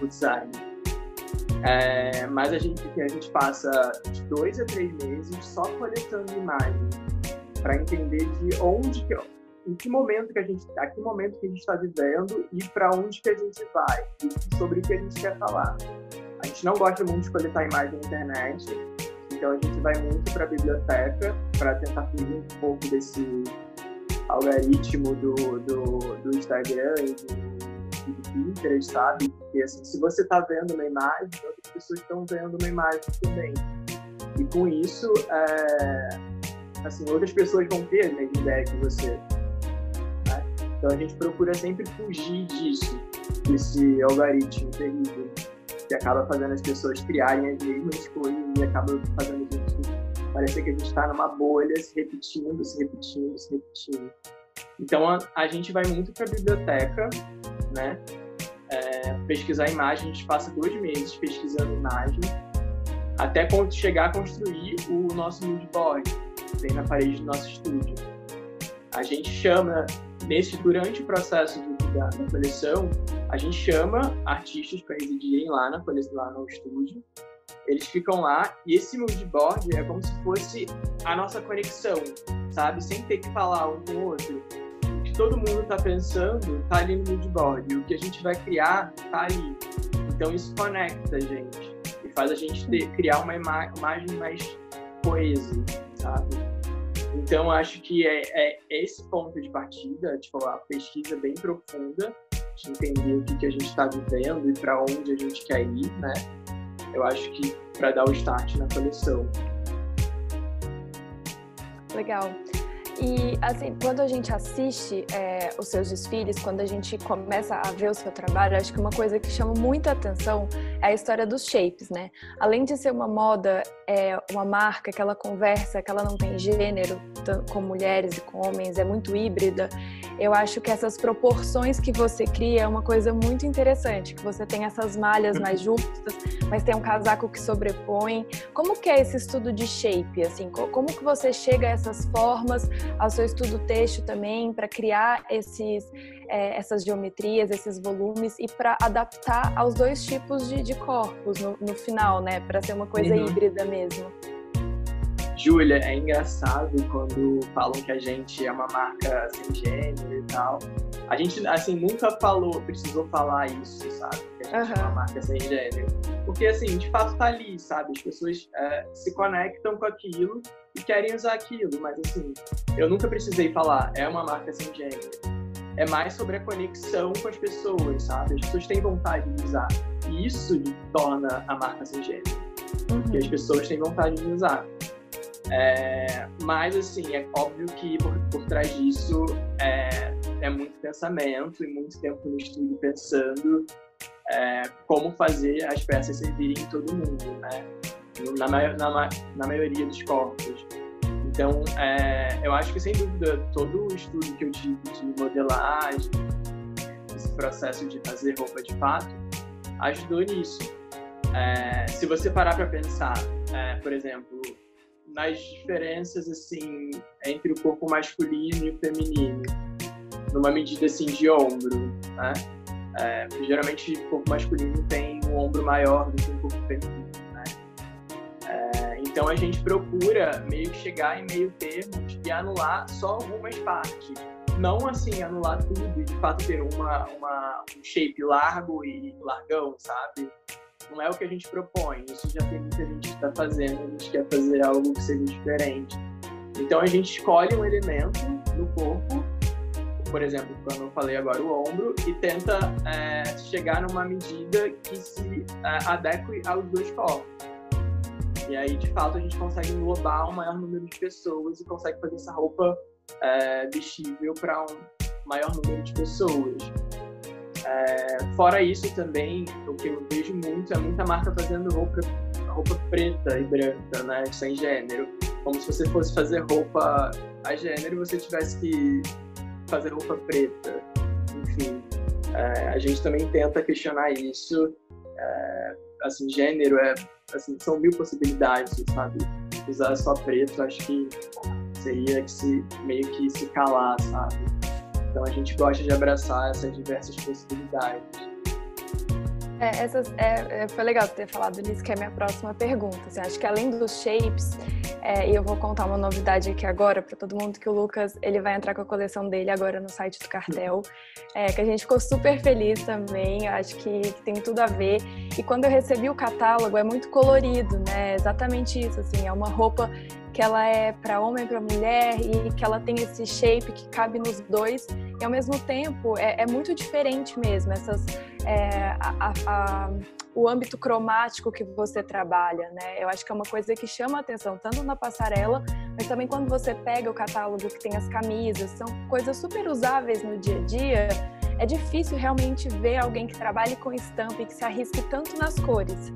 o 0.00 0.06
design. 0.06 0.71
É, 1.64 2.26
mas 2.26 2.52
a 2.52 2.58
gente, 2.58 2.82
a 3.00 3.08
gente 3.08 3.30
passa 3.30 3.70
de 4.10 4.22
dois 4.24 4.58
a 4.58 4.64
três 4.64 4.92
meses 4.94 5.44
só 5.44 5.62
coletando 5.78 6.32
imagens 6.32 7.00
para 7.62 7.76
entender 7.76 8.26
de 8.40 8.60
onde 8.60 9.04
que, 9.04 9.14
em 9.66 9.74
que 9.76 9.88
momento 9.88 10.32
que 10.32 10.38
a 10.40 10.42
gente, 10.42 10.66
a 10.78 10.86
que 10.88 11.00
momento 11.00 11.38
que 11.38 11.46
a 11.46 11.48
gente 11.48 11.60
está 11.60 11.76
vivendo 11.76 12.48
e 12.52 12.64
para 12.70 12.90
onde 12.94 13.22
que 13.22 13.30
a 13.30 13.38
gente 13.38 13.64
vai 13.72 14.04
e 14.24 14.56
sobre 14.56 14.80
o 14.80 14.82
que 14.82 14.94
a 14.94 14.98
gente 14.98 15.20
quer 15.20 15.38
falar. 15.38 15.76
A 16.42 16.46
gente 16.46 16.64
não 16.64 16.72
gosta 16.74 17.04
muito 17.04 17.22
de 17.22 17.30
coletar 17.30 17.64
imagem 17.68 17.92
na 17.92 18.06
internet, 18.06 18.66
então 19.30 19.52
a 19.52 19.54
gente 19.54 19.80
vai 19.80 19.94
muito 20.02 20.32
para 20.32 20.44
a 20.44 20.46
biblioteca 20.48 21.36
para 21.56 21.76
tentar 21.76 22.06
fugir 22.08 22.34
um 22.34 22.60
pouco 22.60 22.88
desse 22.88 23.44
algoritmo 24.28 25.14
do, 25.14 25.34
do, 25.60 25.98
do 26.22 26.36
Instagram 26.36 26.94
e 26.98 27.14
do, 27.14 28.12
do 28.12 28.30
Pinterest, 28.32 28.90
sabe? 28.90 29.31
Porque 29.52 29.64
assim, 29.64 29.84
se 29.84 30.00
você 30.00 30.22
está 30.22 30.40
vendo 30.40 30.72
uma 30.72 30.86
imagem, 30.86 31.28
outras 31.44 31.72
pessoas 31.74 32.00
estão 32.00 32.24
vendo 32.24 32.56
uma 32.58 32.68
imagem 32.68 33.00
também. 33.20 33.52
E 34.38 34.44
com 34.44 34.66
isso, 34.66 35.12
é, 35.28 36.08
assim, 36.86 37.08
outras 37.10 37.34
pessoas 37.34 37.68
vão 37.70 37.84
ter 37.84 38.06
a 38.06 38.14
mesma 38.14 38.40
ideia 38.40 38.64
que 38.64 38.76
você. 38.78 39.10
Né? 39.10 40.44
Então 40.78 40.90
a 40.90 40.96
gente 40.96 41.14
procura 41.16 41.52
sempre 41.52 41.84
fugir 41.90 42.46
disso, 42.46 42.98
desse 43.46 44.02
algoritmo 44.04 44.70
terrível 44.70 45.30
que 45.86 45.94
acaba 45.96 46.24
fazendo 46.26 46.54
as 46.54 46.62
pessoas 46.62 47.02
criarem 47.02 47.50
as 47.50 47.62
mesmas 47.62 48.08
coisas 48.08 48.58
e 48.58 48.62
acaba 48.62 48.98
fazendo 49.20 49.48
a 49.50 49.54
gente 49.54 50.32
parecer 50.32 50.62
que 50.62 50.70
a 50.70 50.72
gente 50.72 50.86
está 50.86 51.06
numa 51.08 51.28
bolha 51.28 51.76
se 51.76 51.94
repetindo, 51.94 52.64
se 52.64 52.78
repetindo, 52.78 53.36
se 53.36 53.52
repetindo. 53.52 54.10
Então 54.80 55.06
a, 55.06 55.18
a 55.36 55.46
gente 55.46 55.72
vai 55.72 55.84
muito 55.84 56.10
para 56.12 56.24
a 56.24 56.30
biblioteca, 56.30 57.10
né? 57.76 58.02
Pesquisar 59.26 59.68
imagem, 59.70 60.10
a 60.10 60.12
gente 60.12 60.26
passa 60.26 60.50
dois 60.52 60.74
meses 60.80 61.14
pesquisando 61.14 61.72
imagem 61.74 62.20
até 63.18 63.46
chegar 63.70 64.06
a 64.06 64.12
construir 64.12 64.76
o 64.88 65.14
nosso 65.14 65.46
mood 65.46 65.68
board, 65.72 66.02
que 66.36 66.56
tem 66.56 66.72
na 66.72 66.82
parede 66.82 67.16
do 67.16 67.24
nosso 67.24 67.48
estúdio. 67.48 67.94
A 68.94 69.02
gente 69.02 69.28
chama, 69.30 69.86
nesse, 70.26 70.56
durante 70.58 71.02
o 71.02 71.06
processo 71.06 71.60
de, 71.60 71.92
da, 71.92 72.08
da 72.08 72.30
coleção, 72.30 72.90
a 73.28 73.36
gente 73.36 73.56
chama 73.56 74.16
artistas 74.26 74.82
para 74.82 74.96
residirem 74.96 75.48
lá, 75.48 75.70
na, 75.70 75.82
lá 76.12 76.30
no 76.30 76.46
estúdio. 76.46 77.02
Eles 77.66 77.86
ficam 77.86 78.20
lá 78.20 78.56
e 78.66 78.74
esse 78.74 78.98
mood 78.98 79.24
board 79.26 79.76
é 79.76 79.82
como 79.84 80.02
se 80.04 80.12
fosse 80.22 80.66
a 81.04 81.14
nossa 81.14 81.40
conexão, 81.40 82.02
sabe? 82.50 82.82
Sem 82.82 83.02
ter 83.02 83.18
que 83.18 83.30
falar 83.32 83.68
um 83.68 83.84
com 83.84 83.92
o 83.92 84.04
outro. 84.06 84.42
Que 85.12 85.18
todo 85.18 85.36
mundo 85.36 85.60
está 85.60 85.76
pensando 85.76 86.56
está 86.60 86.78
ali 86.78 86.96
no 86.96 87.10
mood 87.10 87.28
board. 87.28 87.74
E 87.74 87.76
o 87.76 87.84
que 87.84 87.94
a 87.94 87.98
gente 87.98 88.22
vai 88.22 88.34
criar 88.34 88.94
está 88.96 89.24
ali. 89.24 89.56
Então 90.14 90.34
isso 90.34 90.54
conecta 90.56 91.16
a 91.16 91.20
gente 91.20 91.76
e 92.02 92.08
faz 92.14 92.30
a 92.30 92.34
gente 92.34 92.66
ter, 92.70 92.90
criar 92.92 93.18
uma 93.18 93.36
ima 93.36 93.70
imagem 93.76 94.16
mais 94.16 94.58
coesa, 95.04 95.62
sabe? 95.96 96.34
Então 97.14 97.50
acho 97.50 97.82
que 97.82 98.06
é, 98.06 98.22
é 98.34 98.58
esse 98.70 99.04
ponto 99.10 99.38
de 99.38 99.50
partida, 99.50 100.16
tipo 100.18 100.42
a 100.46 100.56
pesquisa 100.68 101.14
bem 101.16 101.34
profunda 101.34 102.16
de 102.56 102.70
entender 102.70 103.14
o 103.14 103.24
que, 103.24 103.36
que 103.36 103.46
a 103.46 103.50
gente 103.50 103.66
está 103.66 103.88
vivendo 103.88 104.48
e 104.48 104.54
para 104.54 104.80
onde 104.80 105.12
a 105.12 105.16
gente 105.16 105.44
quer 105.44 105.60
ir, 105.60 105.92
né? 105.98 106.14
Eu 106.94 107.04
acho 107.04 107.30
que 107.32 107.54
para 107.78 107.90
dar 107.90 108.08
o 108.08 108.12
start 108.12 108.56
na 108.56 108.66
coleção. 108.72 109.28
Legal. 111.94 112.30
E, 113.02 113.36
assim, 113.42 113.76
quando 113.82 114.00
a 114.00 114.06
gente 114.06 114.32
assiste 114.32 115.04
é, 115.12 115.50
os 115.58 115.66
seus 115.66 115.90
desfiles, 115.90 116.38
quando 116.38 116.60
a 116.60 116.66
gente 116.66 116.96
começa 116.98 117.56
a 117.56 117.72
ver 117.72 117.90
o 117.90 117.94
seu 117.94 118.12
trabalho, 118.12 118.56
acho 118.56 118.72
que 118.72 118.78
uma 118.78 118.90
coisa 118.90 119.18
que 119.18 119.28
chama 119.28 119.54
muita 119.54 119.90
atenção 119.90 120.48
é 120.80 120.86
a 120.86 120.92
história 120.92 121.26
dos 121.26 121.44
shapes, 121.44 121.90
né? 121.90 122.12
Além 122.38 122.64
de 122.64 122.76
ser 122.76 122.92
uma 122.92 123.08
moda, 123.08 123.64
é 123.88 124.16
uma 124.30 124.44
marca 124.44 124.92
que 124.92 125.02
ela 125.02 125.16
conversa, 125.16 125.82
que 125.82 125.90
ela 125.90 126.04
não 126.04 126.16
tem 126.16 126.38
gênero, 126.38 127.02
com 127.52 127.60
mulheres 127.60 128.18
e 128.18 128.20
com 128.20 128.46
homens, 128.46 128.78
é 128.78 128.84
muito 128.84 129.16
híbrida. 129.16 129.68
Eu 130.16 130.32
acho 130.32 130.60
que 130.60 130.70
essas 130.70 130.96
proporções 130.96 131.80
que 131.80 131.90
você 131.90 132.24
cria 132.24 132.62
é 132.62 132.68
uma 132.68 132.82
coisa 132.82 133.12
muito 133.12 133.44
interessante, 133.44 134.14
que 134.14 134.22
você 134.22 134.46
tem 134.46 134.64
essas 134.64 134.96
malhas 134.96 135.40
mais 135.40 135.60
justas, 135.60 136.14
mas 136.52 136.62
tem 136.62 136.74
um 136.74 136.82
casaco 136.82 137.30
que 137.30 137.40
sobrepõe. 137.40 138.26
Como 138.52 138.78
que 138.78 138.90
é 138.90 139.00
esse 139.00 139.16
estudo 139.16 139.50
de 139.50 139.66
shape, 139.66 140.20
assim? 140.20 140.50
Como 140.50 140.86
que 140.86 141.02
você 141.02 141.32
chega 141.32 141.66
a 141.66 141.70
essas 141.70 142.04
formas? 142.14 142.68
ao 142.98 143.10
seu 143.10 143.24
estudo 143.24 143.58
texto 143.60 144.04
também 144.04 144.52
para 144.52 144.68
criar 144.68 145.24
esses, 145.30 145.90
é, 146.28 146.56
essas 146.56 146.84
geometrias, 146.84 147.50
esses 147.50 147.80
volumes 147.80 148.36
e 148.38 148.46
para 148.46 148.76
adaptar 148.82 149.56
aos 149.56 149.74
dois 149.74 150.04
tipos 150.04 150.48
de, 150.48 150.62
de 150.62 150.74
corpos 150.74 151.40
no, 151.40 151.56
no, 151.60 151.74
final, 151.74 152.20
né? 152.20 152.40
Para 152.40 152.60
ser 152.60 152.74
uma 152.74 152.86
coisa 152.86 153.14
uhum. 153.14 153.26
híbrida 153.26 153.64
mesmo. 153.64 154.12
Júlia, 155.36 155.78
é 155.78 155.96
engraçado 155.96 156.70
quando 156.90 157.40
falam 157.54 157.72
que 157.72 157.90
a 157.90 157.98
gente 157.98 158.46
é 158.46 158.52
uma 158.52 158.66
marca 158.68 159.28
sem 159.32 159.54
gênero 159.54 160.18
e 160.18 160.22
tal. 160.24 160.58
A 161.12 161.16
gente, 161.16 161.46
assim, 161.46 161.76
nunca 161.76 162.10
falou, 162.22 162.62
precisou 162.62 163.06
falar 163.08 163.44
isso, 163.44 163.90
sabe? 163.90 164.16
Que 164.40 164.48
a 164.48 164.64
gente 164.64 164.72
uhum. 164.72 164.82
é 164.82 164.86
uma 164.86 164.94
marca 164.94 165.20
sem 165.20 165.38
gênero. 165.40 165.86
Porque, 166.24 166.46
assim, 166.46 166.78
de 166.78 166.90
fato 166.90 167.14
tá 167.18 167.26
ali, 167.26 167.58
sabe? 167.58 167.92
As 167.94 168.02
pessoas 168.02 168.48
é, 168.54 168.86
se 168.94 169.12
conectam 169.12 169.76
com 169.76 169.84
aquilo 169.84 170.40
e 170.74 170.82
querem 170.82 171.14
usar 171.14 171.34
aquilo. 171.34 171.78
Mas, 171.82 172.00
assim, 172.06 172.32
eu 172.78 172.88
nunca 172.88 173.06
precisei 173.08 173.52
falar, 173.52 173.92
é 173.94 174.08
uma 174.08 174.24
marca 174.24 174.54
sem 174.54 174.74
gênero. 174.74 175.10
É 175.76 175.86
mais 175.90 176.14
sobre 176.14 176.38
a 176.38 176.40
conexão 176.40 177.12
com 177.20 177.28
as 177.28 177.36
pessoas, 177.36 178.04
sabe? 178.04 178.36
As 178.36 178.40
pessoas 178.46 178.66
têm 178.66 178.80
vontade 178.80 179.30
de 179.34 179.44
usar. 179.44 179.68
E 180.08 180.26
isso 180.26 180.62
torna 180.94 181.44
a 181.46 181.56
marca 181.56 181.84
sem 181.84 182.02
gênero. 182.02 182.38
Uhum. 182.90 183.02
Porque 183.02 183.18
as 183.18 183.26
pessoas 183.26 183.68
têm 183.68 183.78
vontade 183.78 184.16
de 184.16 184.32
usar. 184.32 184.64
É, 185.50 186.26
mas, 186.42 186.74
assim, 186.74 187.14
é 187.14 187.28
óbvio 187.36 187.66
que 187.66 187.98
por, 187.98 188.18
por 188.30 188.46
trás 188.46 188.74
disso 188.74 189.26
é, 189.60 190.11
é, 190.42 190.50
muito 190.50 190.78
pensamento 190.80 191.64
e 191.64 191.68
muito 191.68 191.98
tempo 192.00 192.28
no 192.28 192.36
estúdio 192.36 192.76
pensando 192.78 193.64
é, 194.30 194.62
como 194.86 195.12
fazer 195.12 195.64
as 195.72 195.84
peças 195.84 196.18
servirem 196.18 196.62
em 196.62 196.68
todo 196.68 196.94
mundo, 196.94 197.38
né? 197.40 197.64
Na, 198.38 198.48
na, 198.48 199.08
na 199.36 199.46
maioria 199.46 199.86
dos 199.86 200.02
corpos. 200.02 200.66
Então, 201.26 201.64
é, 201.78 202.38
eu 202.42 202.52
acho 202.52 202.72
que, 202.72 202.80
sem 202.80 202.92
dúvida, 202.92 203.38
todo 203.54 203.84
o 203.84 203.94
estudo 203.94 204.36
que 204.36 204.44
eu 204.44 204.50
tive 204.50 204.76
de 204.82 205.22
modelagem, 205.22 206.10
esse 207.16 207.32
processo 207.34 207.88
de 207.88 208.00
fazer 208.06 208.34
roupa 208.38 208.62
de 208.62 208.74
fato, 208.76 209.14
ajudou 209.80 210.20
nisso. 210.20 210.60
É, 211.34 211.86
se 211.88 212.04
você 212.04 212.30
parar 212.30 212.54
para 212.54 212.66
pensar, 212.66 213.14
é, 213.54 213.76
por 213.76 213.92
exemplo, 213.92 214.42
nas 215.06 215.38
diferenças 215.38 216.28
assim 216.28 216.90
entre 217.24 217.52
o 217.52 217.60
corpo 217.62 217.90
masculino 217.90 218.66
e 218.66 218.70
o 218.70 218.78
feminino, 218.78 219.42
numa 220.32 220.50
medida 220.50 220.86
assim 220.86 221.06
de 221.06 221.30
ombro, 221.30 221.76
né? 222.16 222.32
É, 222.98 223.26
geralmente 223.46 223.94
o 223.94 224.10
corpo 224.10 224.30
masculino 224.30 224.82
tem 224.88 225.20
um 225.26 225.38
ombro 225.38 225.64
maior 225.64 226.10
do 226.10 226.22
que 226.22 226.30
o 226.30 226.40
corpo 226.40 226.66
feminino, 226.66 227.10
né? 227.32 227.44
É, 228.46 228.98
então 228.98 229.28
a 229.28 229.34
gente 229.34 229.62
procura 229.62 230.44
meio 230.50 230.70
que 230.70 230.78
chegar 230.78 231.18
em 231.18 231.26
meio 231.26 231.50
termos 231.52 232.18
e 232.24 232.30
anular 232.30 232.88
só 232.88 233.14
algumas 233.14 233.58
partes, 233.60 234.12
não 234.58 234.86
assim 234.86 235.22
anular 235.22 235.62
tudo 235.64 236.00
e 236.00 236.04
de 236.04 236.14
fato 236.16 236.46
ter 236.46 236.60
uma, 236.60 237.06
uma 237.08 237.64
um 237.76 237.82
shape 237.82 238.22
largo 238.22 238.84
e 238.84 239.14
largão, 239.22 239.74
sabe? 239.78 240.30
não 240.92 241.02
é 241.02 241.08
o 241.08 241.14
que 241.14 241.24
a 241.24 241.28
gente 241.28 241.48
propõe. 241.48 242.04
Isso 242.08 242.28
já 242.30 242.46
tem 242.48 242.60
muita 242.60 242.84
gente 242.84 243.08
que 243.08 243.14
está 243.14 243.32
fazendo, 243.34 243.82
a 243.82 243.90
gente 243.90 244.10
quer 244.10 244.26
fazer 244.30 244.64
algo 244.64 244.92
que 244.92 245.02
seja 245.02 245.24
diferente. 245.24 245.96
Então 246.58 246.80
a 246.80 246.86
gente 246.86 247.18
escolhe 247.18 247.54
um 247.56 247.64
elemento 247.64 248.20
no 248.56 248.66
corpo, 248.74 249.24
por 250.12 250.22
exemplo, 250.22 250.54
quando 250.64 250.82
eu 250.82 250.90
falei 250.90 251.16
agora 251.16 251.42
o 251.42 251.66
ombro, 251.66 251.94
e 252.06 252.12
tenta 252.12 252.58
é, 252.86 253.24
chegar 253.38 253.80
numa 253.80 254.04
medida 254.04 254.70
que 254.84 254.94
se 254.94 255.44
é, 255.64 255.78
adeque 255.86 256.42
aos 256.46 256.64
dois 256.66 256.90
corpos. 256.92 257.26
E 258.48 258.54
aí, 258.54 258.76
de 258.76 258.90
fato, 258.90 259.16
a 259.16 259.20
gente 259.20 259.36
consegue 259.38 259.72
englobar 259.72 260.28
um 260.28 260.32
maior 260.32 260.58
número 260.58 260.84
de 260.84 260.98
pessoas 260.98 261.60
e 261.60 261.64
consegue 261.64 261.98
fazer 261.98 262.16
essa 262.16 262.32
roupa 262.32 262.76
é, 263.22 263.66
vestível 263.72 264.34
para 264.34 264.62
um 264.62 264.76
maior 265.24 265.50
número 265.56 265.82
de 265.82 265.94
pessoas. 265.94 266.58
É, 267.64 268.18
fora 268.36 268.60
isso 268.60 268.94
também, 268.94 269.46
o 269.66 269.74
que 269.74 269.88
eu 269.88 270.06
vejo 270.12 270.34
muito 270.34 270.74
é 270.74 270.76
muita 270.76 271.04
marca 271.04 271.32
fazendo 271.32 271.74
roupa, 271.74 272.00
roupa 272.48 272.74
preta 272.90 273.38
e 273.38 273.44
branca, 273.44 274.02
né, 274.02 274.24
sem 274.30 274.54
gênero. 274.56 275.08
Como 275.42 275.58
se 275.58 275.72
você 275.72 275.88
fosse 275.88 276.14
fazer 276.14 276.40
roupa 276.40 277.10
a 277.44 277.56
gênero, 277.56 277.98
você 277.98 278.18
tivesse 278.18 278.58
que 278.58 279.00
fazer 279.72 279.88
roupa 279.88 280.16
preta. 280.26 280.82
Enfim, 281.42 281.82
é, 282.34 282.68
a 282.68 282.78
gente 282.78 283.02
também 283.02 283.26
tenta 283.30 283.62
questionar 283.62 284.12
isso. 284.12 284.74
É, 285.16 285.76
assim, 286.02 286.28
gênero 286.28 286.78
é, 286.78 286.94
assim, 287.34 287.56
são 287.58 287.80
mil 287.80 287.90
possibilidades, 287.92 288.84
sabe? 288.94 289.18
Usar 289.68 289.96
só 289.96 290.12
preto, 290.12 290.62
acho 290.62 290.86
que 290.86 291.08
seria 291.72 292.22
que 292.22 292.30
se, 292.30 292.64
meio 292.84 293.08
que 293.12 293.30
se 293.30 293.46
calar, 293.46 293.98
sabe? 294.00 294.36
Então 295.10 295.24
a 295.24 295.30
gente 295.30 295.56
gosta 295.56 295.82
de 295.82 295.92
abraçar 295.92 296.50
essas 296.50 296.76
diversas 296.76 297.16
possibilidades. 297.16 298.31
É, 299.62 299.84
essas, 299.84 300.12
é, 300.18 300.64
é, 300.64 300.68
foi 300.68 300.82
legal 300.82 301.06
ter 301.06 301.28
falado 301.28 301.62
nisso, 301.62 301.84
que 301.84 301.92
é 301.92 301.94
a 301.94 301.96
minha 301.96 302.10
próxima 302.10 302.52
pergunta. 302.52 302.98
Assim, 303.06 303.20
acho 303.20 303.38
que 303.38 303.46
além 303.46 303.70
dos 303.70 304.02
shapes, 304.02 304.58
é, 305.00 305.30
e 305.30 305.36
eu 305.36 305.42
vou 305.44 305.56
contar 305.56 305.86
uma 305.86 305.96
novidade 305.96 306.50
aqui 306.50 306.66
agora 306.66 307.00
para 307.00 307.16
todo 307.16 307.40
mundo, 307.40 307.60
que 307.60 307.68
o 307.68 307.72
Lucas 307.72 308.18
ele 308.22 308.40
vai 308.40 308.56
entrar 308.56 308.74
com 308.74 308.82
a 308.82 308.84
coleção 308.84 309.28
dele 309.28 309.50
agora 309.50 309.80
no 309.80 309.88
site 309.88 310.18
do 310.18 310.28
Cartel, 310.28 310.82
é, 311.32 311.46
que 311.52 311.60
a 311.60 311.64
gente 311.64 311.82
ficou 311.82 312.00
super 312.00 312.40
feliz 312.40 312.82
também, 312.82 313.46
acho 313.46 313.76
que, 313.76 314.00
que, 314.00 314.22
tem 314.22 314.34
tudo 314.34 314.58
a 314.58 314.66
ver. 314.66 314.98
E 315.38 315.44
quando 315.44 315.64
eu 315.66 315.70
recebi 315.70 316.10
o 316.10 316.14
catálogo, 316.14 316.76
é 316.76 316.82
muito 316.82 317.08
colorido, 317.08 317.78
né? 317.86 318.16
Exatamente 318.16 318.80
isso, 318.80 318.98
assim, 318.98 319.28
é 319.28 319.32
uma 319.32 319.48
roupa 319.48 319.88
que 320.32 320.42
ela 320.42 320.66
é 320.66 320.90
para 320.90 321.20
homem 321.20 321.44
e 321.44 321.46
para 321.46 321.60
mulher 321.60 322.16
e 322.18 322.52
que 322.54 322.64
ela 322.64 322.80
tem 322.80 322.96
esse 322.96 323.24
shape 323.26 323.70
que 323.70 323.88
cabe 323.90 324.18
nos 324.18 324.40
dois 324.40 324.86
e 325.20 325.24
ao 325.24 325.30
mesmo 325.30 325.58
tempo 325.60 326.16
é, 326.18 326.36
é 326.38 326.46
muito 326.46 326.74
diferente 326.74 327.38
mesmo 327.38 327.70
essas 327.72 328.04
é, 328.46 328.96
a, 329.00 329.32
a, 329.46 329.90
o 330.34 330.48
âmbito 330.48 330.78
cromático 330.78 331.52
que 331.52 331.64
você 331.64 332.02
trabalha, 332.02 332.70
né? 332.70 333.02
Eu 333.02 333.08
acho 333.08 333.24
que 333.24 333.32
é 333.32 333.34
uma 333.34 333.44
coisa 333.44 333.74
que 333.74 333.86
chama 333.86 334.20
atenção, 334.20 334.58
tanto 334.58 334.82
na 334.82 334.96
passarela, 334.96 335.64
mas 335.96 336.06
também 336.06 336.26
quando 336.26 336.48
você 336.48 336.74
pega 336.74 337.10
o 337.10 337.14
catálogo 337.14 337.68
que 337.68 337.78
tem 337.78 337.96
as 337.96 338.08
camisas, 338.08 338.70
são 338.70 338.86
coisas 339.08 339.36
super 339.36 339.68
usáveis 339.68 340.22
no 340.22 340.38
dia 340.38 340.58
a 340.58 340.64
dia. 340.64 341.08
É 341.58 341.66
difícil 341.66 342.16
realmente 342.16 342.68
ver 342.68 342.96
alguém 342.96 343.26
que 343.26 343.34
trabalhe 343.34 343.76
com 343.76 343.92
estampa 343.92 344.42
e 344.42 344.46
que 344.46 344.54
se 344.54 344.64
arrisque 344.64 345.02
tanto 345.02 345.38
nas 345.38 345.58
cores. 345.60 346.12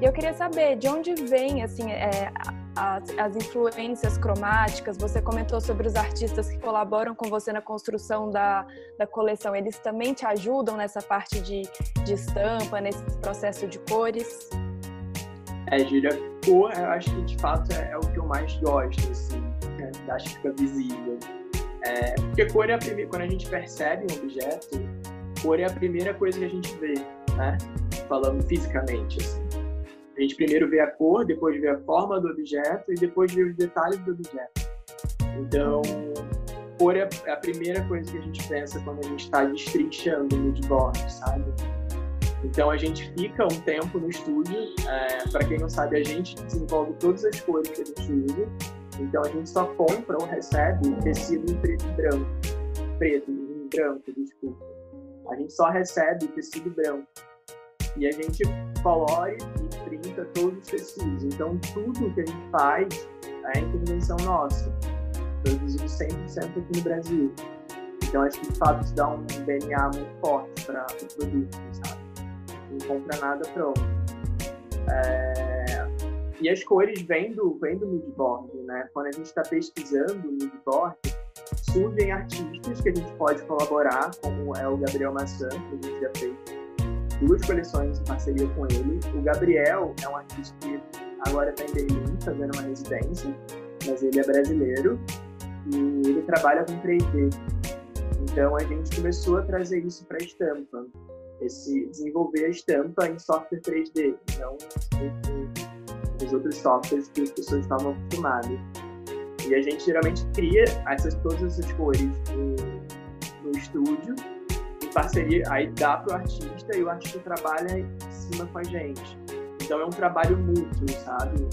E 0.00 0.04
eu 0.04 0.12
queria 0.12 0.32
saber 0.32 0.76
de 0.76 0.88
onde 0.88 1.14
vem 1.14 1.62
assim 1.62 1.90
é, 1.90 2.32
as, 2.78 3.18
as, 3.18 3.36
influências 3.36 4.16
cromáticas. 4.16 4.96
Você 4.98 5.20
comentou 5.20 5.60
sobre 5.60 5.88
os 5.88 5.96
artistas 5.96 6.48
que 6.48 6.58
colaboram 6.58 7.14
com 7.14 7.28
você 7.28 7.52
na 7.52 7.60
construção 7.60 8.30
da, 8.30 8.64
da 8.96 9.06
coleção. 9.06 9.54
Eles 9.54 9.78
também 9.78 10.14
te 10.14 10.24
ajudam 10.24 10.76
nessa 10.76 11.02
parte 11.02 11.40
de, 11.40 11.62
de 12.04 12.12
estampa, 12.12 12.80
nesse 12.80 13.02
processo 13.20 13.66
de 13.66 13.78
cores? 13.80 14.48
É, 15.70 15.80
Júlia, 15.80 16.10
cor 16.46 16.72
eu 16.72 16.86
acho 16.86 17.14
que 17.14 17.22
de 17.22 17.36
fato 17.38 17.72
é, 17.72 17.90
é 17.90 17.96
o 17.96 18.00
que 18.00 18.16
eu 18.16 18.24
mais 18.24 18.54
gosto, 18.58 19.10
assim, 19.10 19.42
acho 20.10 20.28
que 20.28 20.34
fica 20.36 20.52
visível. 20.56 21.18
É, 21.82 22.14
porque 22.14 22.46
cor 22.46 22.70
é 22.70 22.74
a 22.74 22.78
primeira, 22.78 23.10
quando 23.10 23.22
a 23.22 23.26
gente 23.26 23.46
percebe 23.48 24.06
um 24.10 24.16
objeto, 24.16 24.80
cor 25.42 25.58
é 25.58 25.66
a 25.66 25.70
primeira 25.70 26.14
coisa 26.14 26.38
que 26.38 26.44
a 26.44 26.48
gente 26.48 26.74
vê, 26.76 26.94
né? 27.36 27.58
Falando 28.08 28.42
fisicamente, 28.46 29.18
assim. 29.20 29.47
A 30.18 30.20
gente 30.20 30.34
primeiro 30.34 30.68
vê 30.68 30.80
a 30.80 30.90
cor, 30.90 31.24
depois 31.24 31.60
vê 31.60 31.68
a 31.68 31.78
forma 31.82 32.20
do 32.20 32.28
objeto 32.28 32.90
e 32.90 32.94
depois 32.96 33.32
vê 33.32 33.44
os 33.44 33.54
detalhes 33.54 34.00
do 34.00 34.10
objeto. 34.10 34.68
Então, 35.38 35.80
cor 36.76 36.96
é 36.96 37.08
a 37.28 37.36
primeira 37.36 37.86
coisa 37.86 38.10
que 38.10 38.18
a 38.18 38.20
gente 38.22 38.48
pensa 38.48 38.80
quando 38.80 38.98
a 38.98 39.08
gente 39.08 39.24
está 39.24 39.44
destrinchando 39.44 40.34
o 40.34 40.38
moodboard, 40.40 41.12
sabe? 41.12 41.44
Então 42.42 42.68
a 42.68 42.76
gente 42.76 43.12
fica 43.16 43.44
um 43.44 43.60
tempo 43.60 44.00
no 44.00 44.08
estúdio. 44.08 44.56
É, 44.88 45.28
Para 45.30 45.46
quem 45.46 45.58
não 45.58 45.68
sabe, 45.68 45.98
a 45.98 46.04
gente 46.04 46.34
desenvolve 46.34 46.94
todas 46.94 47.24
as 47.24 47.40
cores 47.42 47.70
que 47.70 47.82
a 47.82 47.84
gente 47.84 48.12
usa. 48.12 48.48
Então 48.98 49.22
a 49.22 49.28
gente 49.28 49.48
só 49.48 49.66
compra 49.74 50.16
ou 50.20 50.26
recebe 50.26 50.90
tecido 51.02 51.48
em 51.48 51.56
preto 51.58 51.84
e 51.86 51.92
branco. 51.92 52.26
Preto, 52.98 53.30
em 53.30 53.68
branco, 53.68 54.02
desculpa. 54.16 54.66
A 55.30 55.36
gente 55.36 55.52
só 55.52 55.68
recebe 55.68 56.26
tecido 56.26 56.70
branco. 56.70 57.06
E 57.96 58.06
a 58.06 58.10
gente 58.10 58.42
colore 58.82 59.36
e 59.36 59.88
printa 59.88 60.24
todos 60.34 60.58
os 60.58 60.66
tecidos. 60.66 61.24
Então, 61.24 61.58
tudo 61.72 62.12
que 62.14 62.20
a 62.20 62.26
gente 62.26 62.50
faz 62.50 63.08
é 63.54 63.60
intervenção 63.60 64.16
nossa, 64.24 64.70
produzido 65.42 65.84
100% 65.84 66.44
aqui 66.44 66.76
no 66.76 66.82
Brasil. 66.82 67.32
Então, 68.04 68.22
acho 68.22 68.40
que 68.40 68.52
de 68.52 68.58
fato 68.58 68.84
isso 68.84 68.94
dá 68.94 69.08
um 69.08 69.22
DNA 69.24 69.90
muito 69.94 70.20
forte 70.20 70.64
para 70.64 70.86
o 70.86 71.14
produto, 71.14 71.58
sabe? 71.72 72.00
Não 72.70 72.88
compra 72.88 73.18
nada 73.20 73.48
pronto. 73.50 73.80
É... 74.90 75.88
E 76.40 76.48
as 76.48 76.62
cores 76.64 77.02
vêm 77.02 77.32
do, 77.32 77.58
vêm 77.60 77.76
do 77.76 77.86
moodboard, 77.86 78.56
né? 78.62 78.88
Quando 78.94 79.06
a 79.08 79.12
gente 79.12 79.26
está 79.26 79.42
pesquisando 79.42 80.28
o 80.28 80.32
moodboard, 80.32 80.96
surgem 81.72 82.12
artistas 82.12 82.80
que 82.80 82.88
a 82.88 82.94
gente 82.94 83.12
pode 83.14 83.42
colaborar, 83.42 84.10
como 84.22 84.56
é 84.56 84.66
o 84.66 84.76
Gabriel 84.76 85.12
Massan, 85.12 85.48
que 85.48 85.56
a 85.56 85.88
gente 85.88 86.00
já 86.00 86.10
fez 86.16 86.34
duas 87.20 87.44
coleções 87.44 87.98
em 87.98 88.04
parceria 88.04 88.46
com 88.48 88.66
ele. 88.66 89.00
O 89.14 89.22
Gabriel 89.22 89.94
é 90.02 90.08
um 90.08 90.16
artista 90.16 90.54
que 90.60 90.80
agora 91.26 91.50
está 91.50 91.64
em 91.64 91.72
Berlim, 91.72 92.16
fazendo 92.20 92.54
uma 92.54 92.62
residência, 92.62 93.36
mas 93.86 94.02
ele 94.02 94.20
é 94.20 94.24
brasileiro 94.24 94.98
e 95.72 96.08
ele 96.08 96.22
trabalha 96.22 96.64
com 96.64 96.80
3D. 96.80 97.34
Então 98.22 98.56
a 98.56 98.62
gente 98.62 98.96
começou 98.96 99.38
a 99.38 99.42
trazer 99.42 99.84
isso 99.84 100.04
para 100.06 100.18
a 100.18 100.24
estampa, 100.24 100.86
esse 101.40 101.86
desenvolver 101.86 102.46
a 102.46 102.48
estampa 102.48 103.08
em 103.08 103.18
software 103.18 103.60
3D, 103.60 104.14
não 104.38 104.56
os 106.24 106.32
outros 106.32 106.56
softwares 106.56 107.08
que 107.08 107.22
as 107.22 107.30
pessoas 107.30 107.60
estavam 107.62 107.92
acostumadas. 107.92 108.58
E 109.48 109.54
a 109.54 109.62
gente 109.62 109.84
geralmente 109.84 110.26
cria 110.34 110.64
essas 110.88 111.14
todas 111.16 111.42
essas 111.42 111.72
cores 111.72 112.02
no, 112.02 112.56
no 113.44 113.58
estúdio 113.58 114.14
parceria, 114.88 115.44
aí 115.50 115.68
dá 115.70 115.98
para 115.98 116.12
o 116.12 116.16
artista 116.16 116.76
e 116.76 116.82
o 116.82 116.90
artista 116.90 117.18
trabalha 117.20 117.78
em 117.78 117.88
cima 118.10 118.46
com 118.46 118.58
a 118.58 118.64
gente. 118.64 119.18
Então 119.62 119.80
é 119.80 119.84
um 119.84 119.90
trabalho 119.90 120.36
mútuo, 120.36 120.88
sabe? 121.04 121.46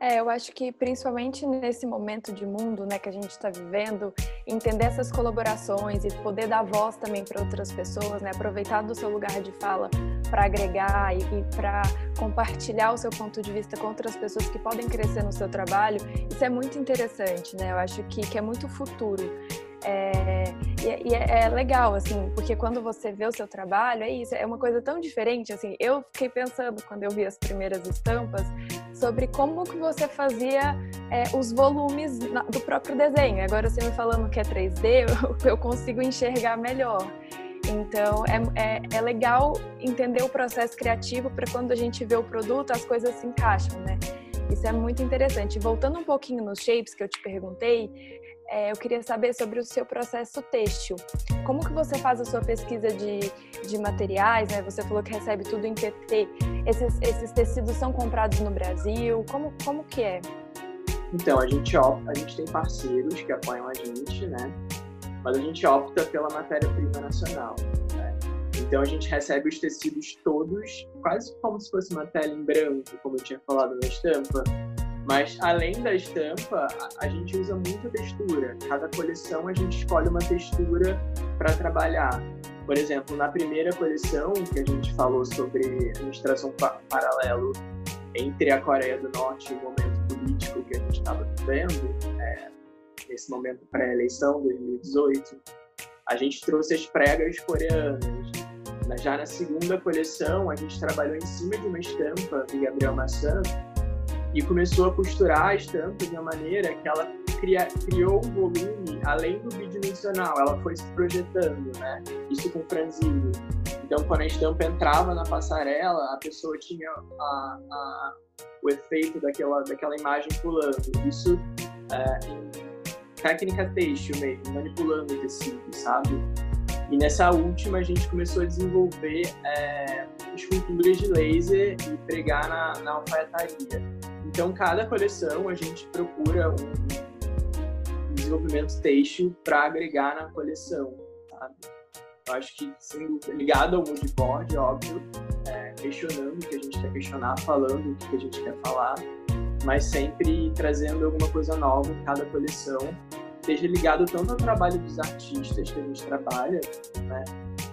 É, 0.00 0.20
eu 0.20 0.28
acho 0.28 0.52
que 0.52 0.70
principalmente 0.70 1.46
nesse 1.46 1.86
momento 1.86 2.30
de 2.30 2.44
mundo 2.44 2.84
né, 2.84 2.98
que 2.98 3.08
a 3.08 3.12
gente 3.12 3.30
está 3.30 3.48
vivendo, 3.48 4.12
entender 4.46 4.84
essas 4.84 5.10
colaborações 5.10 6.04
e 6.04 6.08
poder 6.22 6.46
dar 6.46 6.62
voz 6.62 6.96
também 6.96 7.24
para 7.24 7.40
outras 7.40 7.72
pessoas, 7.72 8.20
né, 8.20 8.30
aproveitar 8.34 8.82
do 8.82 8.94
seu 8.94 9.08
lugar 9.08 9.40
de 9.40 9.50
fala 9.52 9.88
para 10.28 10.44
agregar 10.44 11.16
e, 11.16 11.20
e 11.20 11.56
para 11.56 11.80
compartilhar 12.18 12.92
o 12.92 12.98
seu 12.98 13.08
ponto 13.08 13.40
de 13.40 13.50
vista 13.50 13.78
com 13.78 13.86
outras 13.86 14.14
pessoas 14.14 14.46
que 14.48 14.58
podem 14.58 14.86
crescer 14.86 15.22
no 15.22 15.32
seu 15.32 15.48
trabalho, 15.48 15.98
isso 16.30 16.44
é 16.44 16.50
muito 16.50 16.78
interessante, 16.78 17.56
né? 17.56 17.72
Eu 17.72 17.78
acho 17.78 18.02
que, 18.04 18.20
que 18.20 18.36
é 18.36 18.40
muito 18.42 18.68
futuro. 18.68 19.22
É, 19.84 20.44
e, 20.82 21.10
e 21.10 21.14
é, 21.14 21.44
é, 21.44 21.48
legal, 21.48 21.94
assim, 21.94 22.30
porque 22.34 22.56
quando 22.56 22.80
você 22.80 23.12
vê 23.12 23.26
o 23.26 23.32
seu 23.32 23.46
trabalho, 23.46 24.02
é 24.02 24.10
isso, 24.10 24.34
é 24.34 24.44
uma 24.44 24.58
coisa 24.58 24.80
tão 24.80 24.98
diferente, 24.98 25.52
assim, 25.52 25.76
eu 25.78 26.02
fiquei 26.12 26.28
pensando 26.28 26.82
quando 26.84 27.02
eu 27.02 27.10
vi 27.10 27.26
as 27.26 27.36
primeiras 27.36 27.86
estampas 27.86 28.46
sobre 28.94 29.26
como 29.26 29.64
que 29.64 29.76
você 29.76 30.08
fazia 30.08 30.74
é, 31.10 31.24
os 31.36 31.52
volumes 31.52 32.18
do 32.18 32.60
próprio 32.60 32.96
desenho. 32.96 33.44
Agora 33.44 33.68
você 33.68 33.84
me 33.84 33.92
falando 33.92 34.30
que 34.30 34.40
é 34.40 34.42
3D, 34.42 35.06
eu, 35.44 35.50
eu 35.50 35.58
consigo 35.58 36.00
enxergar 36.00 36.56
melhor. 36.56 37.06
Então 37.68 38.24
é, 38.26 38.62
é, 38.62 38.82
é, 38.96 39.00
legal 39.00 39.54
entender 39.80 40.22
o 40.22 40.28
processo 40.28 40.76
criativo 40.76 41.30
para 41.30 41.46
quando 41.50 41.72
a 41.72 41.74
gente 41.74 42.04
vê 42.04 42.14
o 42.14 42.22
produto 42.22 42.72
as 42.72 42.84
coisas 42.84 43.14
se 43.16 43.26
encaixam, 43.26 43.80
né? 43.80 43.98
Isso 44.50 44.66
é 44.66 44.72
muito 44.72 45.02
interessante. 45.02 45.58
Voltando 45.58 45.98
um 45.98 46.04
pouquinho 46.04 46.44
nos 46.44 46.60
shapes 46.60 46.94
que 46.94 47.02
eu 47.02 47.08
te 47.08 47.20
perguntei, 47.22 48.20
é, 48.48 48.70
eu 48.70 48.76
queria 48.76 49.02
saber 49.02 49.34
sobre 49.34 49.58
o 49.58 49.64
seu 49.64 49.84
processo 49.84 50.42
têxtil. 50.42 50.96
Como 51.46 51.60
que 51.64 51.72
você 51.72 51.96
faz 51.98 52.20
a 52.20 52.24
sua 52.24 52.40
pesquisa 52.40 52.88
de, 52.88 53.20
de 53.66 53.78
materiais? 53.78 54.48
Né? 54.50 54.62
Você 54.62 54.82
falou 54.82 55.02
que 55.02 55.12
recebe 55.12 55.44
tudo 55.44 55.66
em 55.66 55.74
PT. 55.74 56.28
Esses, 56.66 56.98
esses 57.00 57.32
tecidos 57.32 57.72
são 57.76 57.92
comprados 57.92 58.40
no 58.40 58.50
Brasil? 58.50 59.24
Como, 59.30 59.52
como 59.64 59.84
que 59.84 60.02
é? 60.02 60.20
Então, 61.12 61.38
a 61.38 61.46
gente, 61.46 61.76
opta, 61.76 62.10
a 62.10 62.14
gente 62.14 62.36
tem 62.36 62.44
parceiros 62.46 63.20
que 63.22 63.32
apoiam 63.32 63.68
a 63.68 63.74
gente, 63.74 64.26
né? 64.26 64.52
Mas 65.22 65.36
a 65.36 65.40
gente 65.40 65.66
opta 65.66 66.04
pela 66.06 66.28
matéria-prima 66.28 67.00
nacional. 67.00 67.54
Né? 67.96 68.18
Então, 68.58 68.82
a 68.82 68.84
gente 68.84 69.08
recebe 69.08 69.48
os 69.48 69.58
tecidos 69.58 70.16
todos, 70.24 70.88
quase 71.02 71.34
como 71.40 71.60
se 71.60 71.70
fosse 71.70 71.92
uma 71.92 72.06
tela 72.06 72.34
em 72.34 72.44
branco, 72.44 72.90
como 73.02 73.16
eu 73.16 73.22
tinha 73.22 73.40
falado 73.46 73.78
na 73.80 73.86
estampa, 73.86 74.42
mas 75.06 75.36
além 75.40 75.82
da 75.82 75.94
estampa, 75.94 76.66
a, 76.98 77.08
gente 77.08 77.36
usa 77.36 77.54
muita 77.54 77.90
textura. 77.90 78.56
Cada 78.68 78.88
coleção 78.88 79.46
a 79.48 79.52
gente 79.52 79.78
escolhe 79.78 80.08
uma 80.08 80.20
textura 80.20 80.98
para 81.36 81.52
trabalhar. 81.54 82.22
Por 82.64 82.78
exemplo, 82.78 83.14
na 83.16 83.28
primeira 83.28 83.70
coleção 83.74 84.32
que 84.32 84.60
a 84.60 84.64
gente 84.64 84.94
falou 84.94 85.24
sobre 85.24 85.90
administração 85.90 86.52
pa 86.52 86.80
paralelo 86.88 87.52
entre 88.14 88.50
a 88.50 88.60
Coreia 88.60 88.98
do 88.98 89.10
Norte 89.10 89.52
e 89.52 89.56
o 89.56 89.62
momento 89.62 90.14
político 90.14 90.62
que 90.62 90.76
a 90.76 90.80
gente 90.80 90.98
estava 90.98 91.24
vivendo, 91.38 91.94
é, 92.20 92.48
nesse 93.08 93.30
momento 93.30 93.66
pré-eleição, 93.66 94.40
2018, 94.42 95.36
a 96.08 96.16
gente 96.16 96.40
trouxe 96.40 96.74
as 96.74 96.86
pregas 96.86 97.38
coreanas. 97.40 98.04
Já 99.02 99.16
na 99.16 99.26
segunda 99.26 99.78
coleção, 99.80 100.50
a 100.50 100.56
gente 100.56 100.78
trabalhou 100.78 101.16
em 101.16 101.26
cima 101.26 101.56
de 101.58 101.66
uma 101.66 101.78
estampa 101.78 102.46
do 102.50 102.60
Gabriel 102.60 102.94
Massan, 102.94 103.42
e 104.34 104.42
começou 104.42 104.86
a 104.86 104.92
costurar 104.92 105.46
a 105.46 105.54
estampa 105.54 106.04
de 106.04 106.10
uma 106.10 106.22
maneira 106.22 106.74
que 106.74 106.88
ela 106.88 107.06
cria, 107.40 107.66
criou 107.86 108.18
um 108.24 108.32
volume 108.32 109.00
além 109.04 109.38
do 109.40 109.54
bidimensional, 109.56 110.34
ela 110.38 110.60
foi 110.62 110.76
se 110.76 110.84
projetando, 110.94 111.70
né? 111.78 112.02
Isso 112.30 112.50
com 112.50 112.62
franzino. 112.68 113.30
Então, 113.84 114.02
quando 114.04 114.22
a 114.22 114.26
estampa 114.26 114.64
entrava 114.64 115.14
na 115.14 115.22
passarela, 115.24 116.14
a 116.14 116.16
pessoa 116.16 116.58
tinha 116.58 116.90
a, 116.90 117.58
a, 117.70 118.14
o 118.62 118.70
efeito 118.70 119.20
daquela, 119.20 119.62
daquela 119.62 119.96
imagem 119.96 120.28
pulando. 120.42 120.76
Isso 121.06 121.38
é, 121.92 122.26
em 122.26 122.50
técnica 123.22 123.70
têxtil 123.74 124.16
mesmo, 124.20 124.54
manipulando 124.54 125.14
o 125.14 125.20
tecido, 125.20 125.60
sabe? 125.72 126.10
E 126.90 126.96
nessa 126.96 127.30
última 127.30 127.78
a 127.78 127.82
gente 127.82 128.06
começou 128.08 128.42
a 128.42 128.46
desenvolver 128.46 129.22
é, 129.44 130.06
esculturas 130.34 130.98
de 130.98 131.06
laser 131.08 131.76
e 131.90 131.96
pregar 132.06 132.48
na, 132.48 132.72
na 132.82 132.92
alfaiataria. 132.92 133.93
Então, 134.34 134.52
cada 134.52 134.84
coleção 134.84 135.48
a 135.48 135.54
gente 135.54 135.86
procura 135.92 136.50
um 136.50 138.14
desenvolvimento 138.14 138.80
têxtil 138.80 139.32
para 139.44 139.66
agregar 139.66 140.16
na 140.16 140.24
coleção, 140.32 140.92
sabe? 141.30 141.54
Eu 142.26 142.34
acho 142.34 142.56
que, 142.56 142.74
sendo 142.80 143.20
ligado 143.28 143.76
ao 143.76 143.84
moodboard, 143.86 144.56
óbvio, 144.56 145.00
é, 145.46 145.72
questionando 145.74 146.34
o 146.34 146.38
que 146.38 146.56
a 146.56 146.58
gente 146.58 146.80
quer 146.80 146.92
questionar, 146.92 147.38
falando 147.42 147.92
o 147.92 147.94
que 147.94 148.16
a 148.16 148.18
gente 148.18 148.42
quer 148.42 148.56
falar, 148.64 148.96
mas 149.64 149.84
sempre 149.84 150.50
trazendo 150.56 151.04
alguma 151.04 151.30
coisa 151.30 151.56
nova 151.56 151.88
em 151.92 152.04
cada 152.04 152.26
coleção, 152.26 152.80
esteja 153.40 153.68
ligado 153.68 154.04
tanto 154.04 154.32
ao 154.32 154.36
trabalho 154.36 154.80
dos 154.80 154.98
artistas 154.98 155.70
que 155.70 155.78
a 155.78 155.82
gente 155.84 156.04
trabalha, 156.06 156.60
né? 157.04 157.24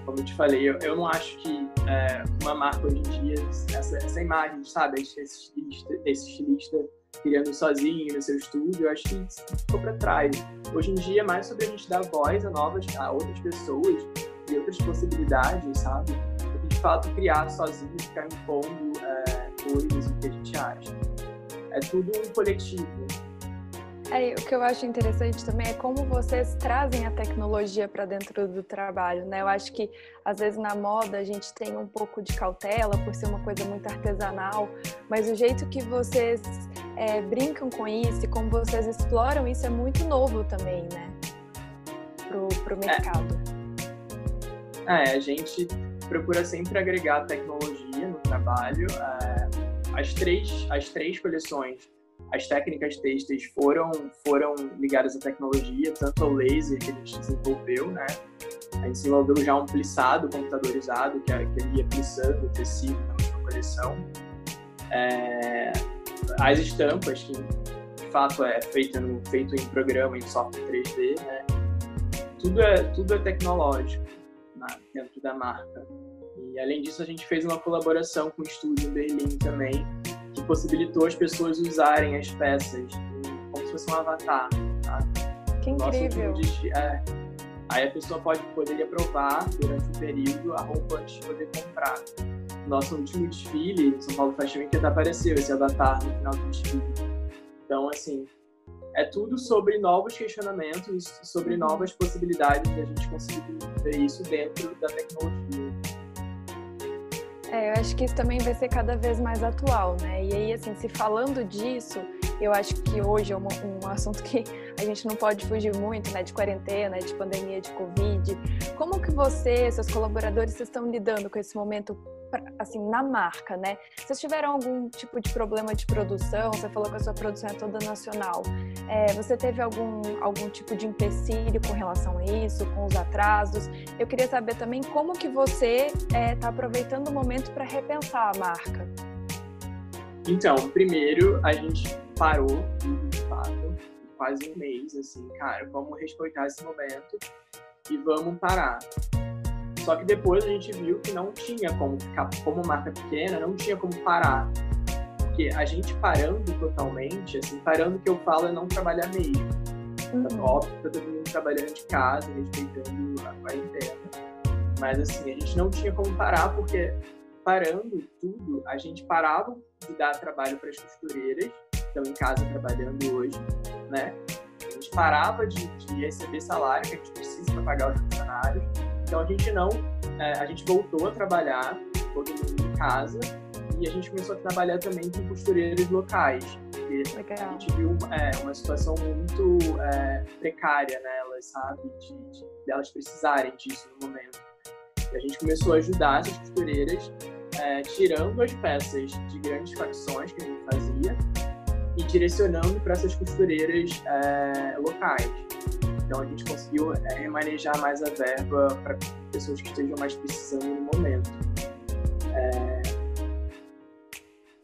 Como 0.05 0.19
eu 0.19 0.25
te 0.25 0.33
falei, 0.35 0.69
eu, 0.69 0.77
eu 0.79 0.95
não 0.95 1.07
acho 1.07 1.37
que 1.37 1.67
é, 1.87 2.23
uma 2.41 2.55
marca 2.55 2.85
hoje 2.85 2.97
em 2.97 3.01
dia, 3.01 3.35
essa, 3.73 3.97
essa 3.97 4.21
imagem, 4.21 4.63
sabe, 4.63 5.01
esse 5.01 5.21
estilista, 5.21 5.93
esse 6.05 6.29
estilista 6.29 6.77
criando 7.21 7.53
sozinho 7.53 8.15
no 8.15 8.21
seu 8.21 8.37
estúdio, 8.37 8.85
eu 8.85 8.91
acho 8.91 9.03
que 9.03 9.15
isso 9.15 9.43
ficou 9.59 9.79
para 9.81 9.93
trás. 9.97 10.31
Hoje 10.73 10.91
em 10.91 10.95
dia 10.95 11.21
é 11.21 11.23
mais 11.23 11.47
sobre 11.47 11.65
a 11.65 11.67
gente 11.67 11.89
dar 11.89 12.01
voz 12.03 12.45
a 12.45 12.49
novas, 12.49 12.85
a 12.97 13.11
outras 13.11 13.39
pessoas 13.39 14.07
e 14.49 14.57
outras 14.57 14.77
possibilidades, 14.77 15.79
sabe? 15.79 16.13
Do 16.13 16.59
que 16.59 16.67
de 16.67 16.79
fato 16.79 17.13
criar 17.13 17.49
sozinho, 17.49 17.91
ficar 17.99 18.25
impondo 18.25 18.99
é, 18.99 19.51
coisas 19.63 20.07
o 20.07 20.13
que 20.19 20.27
a 20.27 20.31
gente 20.31 20.57
acha. 20.57 20.97
É 21.71 21.79
tudo 21.79 22.11
um 22.17 22.33
coletivo. 22.33 22.85
É, 24.11 24.33
o 24.33 24.45
que 24.45 24.53
eu 24.53 24.61
acho 24.61 24.85
interessante 24.85 25.43
também 25.45 25.67
é 25.67 25.73
como 25.73 26.03
vocês 26.03 26.53
trazem 26.55 27.05
a 27.05 27.11
tecnologia 27.11 27.87
para 27.87 28.05
dentro 28.05 28.45
do 28.45 28.61
trabalho, 28.61 29.25
né? 29.25 29.39
Eu 29.39 29.47
acho 29.47 29.71
que 29.71 29.89
às 30.25 30.39
vezes 30.39 30.59
na 30.59 30.75
moda 30.75 31.17
a 31.17 31.23
gente 31.23 31.53
tem 31.53 31.77
um 31.77 31.87
pouco 31.87 32.21
de 32.21 32.33
cautela 32.33 32.97
por 33.05 33.15
ser 33.15 33.27
uma 33.27 33.39
coisa 33.39 33.63
muito 33.63 33.87
artesanal, 33.87 34.67
mas 35.09 35.29
o 35.29 35.35
jeito 35.35 35.65
que 35.69 35.81
vocês 35.83 36.41
é, 36.97 37.21
brincam 37.21 37.69
com 37.69 37.87
isso 37.87 38.25
e 38.25 38.27
como 38.27 38.49
vocês 38.49 38.85
exploram 38.85 39.47
isso 39.47 39.65
é 39.65 39.69
muito 39.69 40.03
novo 40.03 40.43
também, 40.43 40.83
né? 40.91 41.09
Pro, 42.27 42.49
pro 42.65 42.75
é. 42.83 42.87
mercado. 42.87 43.39
É. 44.87 45.11
é, 45.11 45.15
a 45.15 45.19
gente 45.21 45.69
procura 46.09 46.43
sempre 46.43 46.77
agregar 46.77 47.25
tecnologia 47.27 48.09
no 48.09 48.19
trabalho. 48.19 48.87
É, 48.91 49.97
as 49.97 50.13
três, 50.13 50.67
as 50.69 50.89
três 50.89 51.17
coleções 51.17 51.89
as 52.33 52.47
técnicas 52.47 52.97
têxteis 52.97 53.45
foram, 53.53 53.91
foram 54.25 54.55
ligadas 54.79 55.15
à 55.15 55.19
tecnologia, 55.19 55.93
tanto 55.93 56.23
ao 56.23 56.33
laser 56.33 56.79
que 56.79 56.91
a 56.91 56.93
gente 56.93 57.19
desenvolveu, 57.19 57.91
né? 57.91 58.05
A 58.73 58.85
gente 58.85 58.91
desenvolveu 58.91 59.35
já 59.37 59.55
um 59.55 59.65
plissado 59.65 60.29
computadorizado, 60.29 61.19
que, 61.21 61.33
que 61.33 61.63
ele 61.63 61.77
ia 61.77 61.85
plissando 61.85 62.45
o 62.45 62.49
tecido 62.49 62.97
na 62.99 63.39
coleção. 63.43 63.97
É, 64.91 65.71
as 66.39 66.59
estampas, 66.59 67.23
que 67.23 67.33
de 67.33 68.11
fato 68.11 68.43
é 68.45 68.61
feita 68.61 68.99
no, 68.99 69.21
feito 69.29 69.53
em 69.55 69.65
programa, 69.67 70.17
em 70.17 70.21
software 70.21 70.63
3D, 70.63 71.19
né? 71.21 71.45
Tudo 72.39 72.61
é, 72.61 72.83
tudo 72.93 73.13
é 73.13 73.19
tecnológico 73.19 74.05
né? 74.55 74.67
dentro 74.93 75.21
da 75.21 75.33
marca. 75.33 75.85
E 76.53 76.59
além 76.59 76.81
disso, 76.81 77.01
a 77.01 77.05
gente 77.05 77.25
fez 77.27 77.45
uma 77.45 77.59
colaboração 77.59 78.31
com 78.31 78.41
o 78.41 78.45
estúdio 78.45 78.89
em 78.89 78.93
Berlim 78.93 79.37
também, 79.37 79.85
que 80.41 80.47
possibilitou 80.47 81.05
as 81.05 81.15
pessoas 81.15 81.59
usarem 81.59 82.17
as 82.17 82.29
peças 82.31 82.91
como 83.51 83.65
se 83.65 83.71
fosse 83.71 83.91
um 83.91 83.95
avatar. 83.95 84.49
Sabe? 84.83 85.07
Que 85.61 85.69
incrível! 85.69 86.33
É, 86.75 87.03
aí 87.69 87.87
a 87.87 87.91
pessoa 87.91 88.19
pode 88.19 88.41
poderia 88.55 88.87
provar 88.87 89.47
durante 89.59 89.85
o 89.85 89.99
período 89.99 90.53
a 90.53 90.61
roupa 90.61 90.99
antes 90.99 91.15
de 91.15 91.27
poder 91.27 91.49
comprar. 91.55 91.95
Nosso 92.67 92.95
último 92.95 93.27
desfile, 93.27 93.95
São 94.01 94.15
Paulo 94.15 94.33
Fashion 94.33 94.59
Week, 94.59 94.77
até 94.77 94.87
apareceu 94.87 95.35
esse 95.35 95.51
avatar 95.51 96.03
no 96.03 96.15
final 96.17 96.31
do 96.31 96.49
desfile. 96.49 96.83
Então, 97.65 97.89
assim, 97.89 98.25
é 98.95 99.05
tudo 99.05 99.37
sobre 99.37 99.79
novos 99.79 100.15
questionamentos, 100.15 101.19
sobre 101.23 101.53
uhum. 101.53 101.59
novas 101.59 101.91
possibilidades 101.91 102.71
de 102.73 102.81
a 102.81 102.85
gente 102.85 103.09
conseguir 103.09 103.57
ver 103.83 103.97
isso 103.97 104.21
dentro 104.23 104.75
da 104.75 104.87
tecnologia. 104.87 106.00
É, 107.51 107.69
eu 107.69 107.73
acho 107.73 107.93
que 107.97 108.05
isso 108.05 108.15
também 108.15 108.39
vai 108.39 108.55
ser 108.55 108.69
cada 108.69 108.95
vez 108.95 109.19
mais 109.19 109.43
atual, 109.43 109.97
né? 110.01 110.23
E 110.23 110.33
aí, 110.33 110.53
assim, 110.53 110.73
se 110.75 110.87
falando 110.87 111.43
disso, 111.43 111.99
eu 112.39 112.53
acho 112.53 112.75
que 112.81 113.01
hoje 113.01 113.33
é 113.33 113.37
um, 113.37 113.41
um 113.41 113.87
assunto 113.89 114.23
que 114.23 114.45
a 114.79 114.85
gente 114.85 115.05
não 115.05 115.17
pode 115.17 115.45
fugir 115.45 115.75
muito, 115.75 116.09
né? 116.11 116.23
De 116.23 116.33
quarentena, 116.33 116.97
de 116.97 117.13
pandemia, 117.13 117.59
de 117.59 117.69
Covid. 117.71 118.37
Como 118.77 119.01
que 119.01 119.11
você, 119.11 119.69
seus 119.69 119.87
colaboradores, 119.87 120.57
estão 120.61 120.89
lidando 120.89 121.29
com 121.29 121.37
esse 121.37 121.53
momento 121.53 121.93
assim, 122.59 122.79
na 122.89 123.03
marca, 123.03 123.57
né? 123.57 123.77
Vocês 123.95 124.19
tiveram 124.19 124.53
algum 124.53 124.89
tipo 124.89 125.19
de 125.19 125.31
problema 125.33 125.73
de 125.73 125.85
produção? 125.85 126.51
Você 126.51 126.69
falou 126.69 126.89
que 126.89 126.95
a 126.95 126.99
sua 126.99 127.13
produção 127.13 127.49
é 127.49 127.53
toda 127.53 127.79
nacional. 127.85 128.43
É, 128.89 129.13
você 129.13 129.35
teve 129.37 129.61
algum, 129.61 130.01
algum 130.21 130.49
tipo 130.49 130.75
de 130.75 130.87
empecilho 130.87 131.61
com 131.65 131.73
relação 131.73 132.17
a 132.17 132.23
isso, 132.23 132.65
com 132.73 132.85
os 132.85 132.95
atrasos? 132.95 133.69
Eu 133.99 134.07
queria 134.07 134.27
saber 134.27 134.55
também 134.55 134.81
como 134.81 135.13
que 135.13 135.27
você 135.27 135.87
está 135.87 136.17
é, 136.17 136.35
tá 136.35 136.49
aproveitando 136.49 137.07
o 137.07 137.11
momento 137.11 137.51
para 137.51 137.65
repensar 137.65 138.31
a 138.35 138.39
marca. 138.39 138.87
Então, 140.27 140.55
primeiro 140.69 141.39
a 141.43 141.51
gente 141.51 141.97
parou, 142.17 142.63
de 143.09 143.21
fato, 143.21 143.75
quase 144.17 144.51
um 144.51 144.57
mês, 144.57 144.95
assim, 144.95 145.27
cara, 145.39 145.67
vamos 145.71 145.99
respeitar 145.99 146.45
esse 146.45 146.63
momento 146.63 147.17
e 147.89 147.97
vamos 147.97 148.37
parar. 148.39 148.77
Só 149.83 149.95
que 149.95 150.05
depois 150.05 150.43
a 150.43 150.47
gente 150.47 150.71
viu 150.73 150.99
que 150.99 151.11
não 151.11 151.31
tinha 151.31 151.73
como 151.77 151.99
ficar, 151.99 152.29
como 152.43 152.65
marca 152.65 152.91
pequena, 152.91 153.39
não 153.39 153.55
tinha 153.55 153.75
como 153.75 153.95
parar. 154.03 154.49
Porque 155.17 155.49
a 155.55 155.65
gente 155.65 155.93
parando 155.95 156.51
totalmente, 156.59 157.39
assim, 157.39 157.57
parando 157.59 157.97
que 157.99 158.09
eu 158.09 158.17
falo 158.19 158.47
é 158.47 158.51
não 158.51 158.67
trabalhar 158.67 159.07
mesmo. 159.07 159.49
Uhum. 160.13 160.43
Óbvio 160.43 160.75
que 160.75 160.89
todo 160.89 161.01
mundo 161.01 161.23
trabalhando 161.31 161.73
de 161.73 161.85
casa, 161.85 162.29
respeitando 162.33 163.21
a 163.27 163.33
quarentena. 163.35 163.97
Mas 164.79 164.99
assim, 164.99 165.31
a 165.31 165.33
gente 165.33 165.57
não 165.57 165.69
tinha 165.69 165.91
como 165.91 166.13
parar, 166.15 166.49
porque 166.55 166.93
parando 167.43 168.03
tudo, 168.19 168.61
a 168.67 168.77
gente 168.77 169.03
parava 169.05 169.57
de 169.87 169.93
dar 169.93 170.11
trabalho 170.11 170.57
para 170.57 170.69
as 170.69 170.77
costureiras, 170.77 171.49
que 171.71 171.77
estão 171.77 172.03
em 172.03 172.13
casa 172.13 172.45
trabalhando 172.45 173.15
hoje, 173.15 173.39
né? 173.89 174.13
A 174.63 174.69
gente 174.69 174.91
parava 174.91 175.47
de, 175.47 175.65
de 175.67 176.01
receber 176.01 176.41
salário 176.41 176.87
que 176.87 176.95
a 176.95 176.97
gente 176.97 177.11
precisa 177.11 177.51
para 177.53 177.63
pagar 177.63 177.93
os 177.93 178.01
funcionários 178.01 178.90
então 179.11 179.19
a 179.19 179.25
gente 179.25 179.51
não, 179.51 179.67
é, 180.19 180.31
a 180.39 180.45
gente 180.45 180.63
voltou 180.63 181.05
a 181.05 181.11
trabalhar 181.11 181.77
todo 182.13 182.29
mundo 182.29 182.63
em 182.65 182.77
casa 182.77 183.19
e 183.77 183.85
a 183.85 183.91
gente 183.91 184.09
começou 184.09 184.37
a 184.37 184.39
trabalhar 184.39 184.77
também 184.77 185.11
com 185.11 185.27
costureiras 185.27 185.89
locais. 185.89 186.45
Porque 186.71 187.03
Legal. 187.17 187.49
a 187.49 187.51
gente 187.51 187.73
viu 187.73 187.97
é, 188.09 188.31
uma 188.41 188.53
situação 188.53 188.95
muito 188.95 189.81
é, 189.81 190.23
precária 190.39 190.97
nelas, 191.01 191.47
sabe? 191.47 191.81
De, 191.99 192.07
de, 192.07 192.39
de, 192.39 192.71
elas 192.71 192.89
precisarem 192.89 193.53
disso 193.57 193.89
no 193.99 194.07
momento. 194.07 194.41
E 195.11 195.17
a 195.17 195.19
gente 195.19 195.37
começou 195.39 195.73
a 195.73 195.75
ajudar 195.75 196.21
essas 196.21 196.37
costureiras, 196.37 197.11
é, 197.59 197.81
tirando 197.81 198.41
as 198.41 198.53
peças 198.53 199.11
de 199.11 199.39
grandes 199.39 199.73
facções 199.77 200.31
que 200.31 200.41
a 200.41 200.45
gente 200.45 200.63
fazia 200.71 201.17
e 201.97 202.03
direcionando 202.03 202.79
para 202.79 202.93
essas 202.93 203.13
costureiras 203.15 204.01
é, 204.05 204.77
locais. 204.77 205.29
Então 206.11 206.23
a 206.23 206.25
gente 206.25 206.43
conseguiu 206.43 206.93
é, 206.93 207.13
remanejar 207.13 207.79
mais 207.79 208.03
a 208.03 208.09
verba 208.09 208.67
para 208.83 208.97
pessoas 209.31 209.61
que 209.61 209.69
estejam 209.69 209.95
mais 209.97 210.13
precisando 210.13 210.65
no 210.65 210.81
momento. 210.93 211.31
É... 212.35 212.81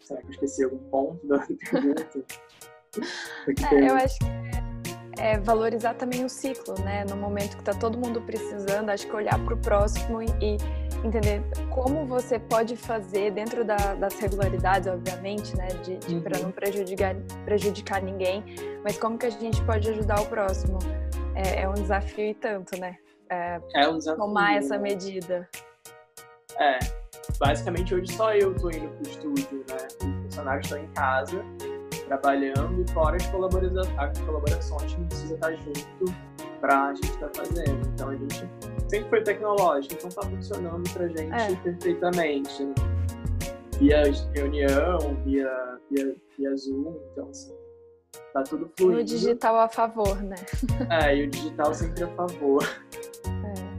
Será 0.02 0.20
que 0.20 0.28
eu 0.28 0.32
esqueci 0.32 0.66
algum 0.66 0.78
ponto 0.90 1.26
da 1.26 1.40
pergunta? 1.72 2.26
é, 3.72 3.90
eu 3.90 3.96
acho 3.96 4.20
que 4.20 4.57
é, 5.18 5.38
valorizar 5.40 5.94
também 5.96 6.24
o 6.24 6.30
ciclo, 6.30 6.76
né? 6.84 7.06
No 7.06 7.16
momento 7.16 7.56
que 7.56 7.62
está 7.62 7.74
todo 7.74 7.98
mundo 7.98 8.22
precisando, 8.22 8.90
acho 8.90 9.08
que 9.08 9.16
olhar 9.16 9.38
para 9.44 9.54
o 9.54 9.58
próximo 9.58 10.22
e 10.22 10.58
entender 11.04 11.42
como 11.70 12.06
você 12.06 12.40
pode 12.40 12.76
fazer 12.76 13.32
dentro 13.32 13.64
da, 13.64 13.96
das 13.96 14.18
regularidades, 14.20 14.88
obviamente, 14.88 15.56
né, 15.56 15.68
de, 15.84 15.98
de 15.98 16.16
uhum. 16.16 16.22
para 16.22 16.40
não 16.40 16.52
prejudicar, 16.52 17.16
prejudicar 17.46 18.02
ninguém, 18.02 18.44
mas 18.84 18.98
como 18.98 19.18
que 19.18 19.28
a 19.28 19.30
gente 19.30 19.62
pode 19.64 19.90
ajudar 19.90 20.22
o 20.22 20.26
próximo 20.26 20.80
é, 21.36 21.62
é 21.62 21.70
um 21.70 21.74
desafio 21.74 22.26
e 22.26 22.34
tanto, 22.34 22.80
né? 22.80 22.98
É, 23.30 23.60
é 23.76 23.88
um 23.88 23.98
desafio. 23.98 24.24
Tomar 24.24 24.58
essa 24.58 24.78
medida. 24.78 25.48
É. 26.60 26.80
Basicamente, 27.40 27.94
hoje 27.94 28.12
só 28.14 28.34
eu 28.34 28.56
tô 28.56 28.70
indo 28.72 28.88
pro 28.90 29.08
estúdio, 29.08 29.64
né? 29.70 29.88
Os 30.02 30.24
funcionários 30.24 30.66
estão 30.66 30.84
em 30.84 30.88
casa, 30.88 31.44
trabalhando, 32.08 32.90
fora 32.92 33.18
as, 33.18 33.28
colabora 33.28 33.70
as 33.98 34.20
colaborações 34.20 34.94
que 34.94 35.04
precisa 35.06 35.36
estar 35.36 35.54
junto 35.54 36.14
para 36.60 36.88
a 36.88 36.94
gente 36.94 37.10
estar 37.10 37.28
tá 37.30 37.44
fazendo. 37.44 37.88
Então, 37.94 38.10
a 38.10 38.16
gente 38.16 38.50
sempre 38.88 39.10
foi 39.10 39.24
tecnológico, 39.24 39.94
então 39.96 40.10
tá 40.10 40.22
funcionando 40.24 40.90
pra 40.92 41.08
gente 41.08 41.34
é. 41.34 41.56
perfeitamente. 41.56 42.68
Via 43.80 44.04
reunião, 44.34 44.98
via, 45.24 45.80
via, 45.92 46.16
via 46.38 46.56
Zoom, 46.56 46.96
então, 47.12 47.30
assim, 47.30 47.54
tá 48.34 48.44
tudo 48.44 48.72
fluindo. 48.76 49.02
o 49.02 49.04
digital 49.04 49.60
a 49.60 49.68
favor, 49.68 50.22
né? 50.24 50.36
É, 50.90 51.16
e 51.16 51.28
o 51.28 51.30
digital 51.30 51.74
sempre 51.74 52.04
a 52.04 52.08
favor. 52.08 52.64
É. 53.26 53.78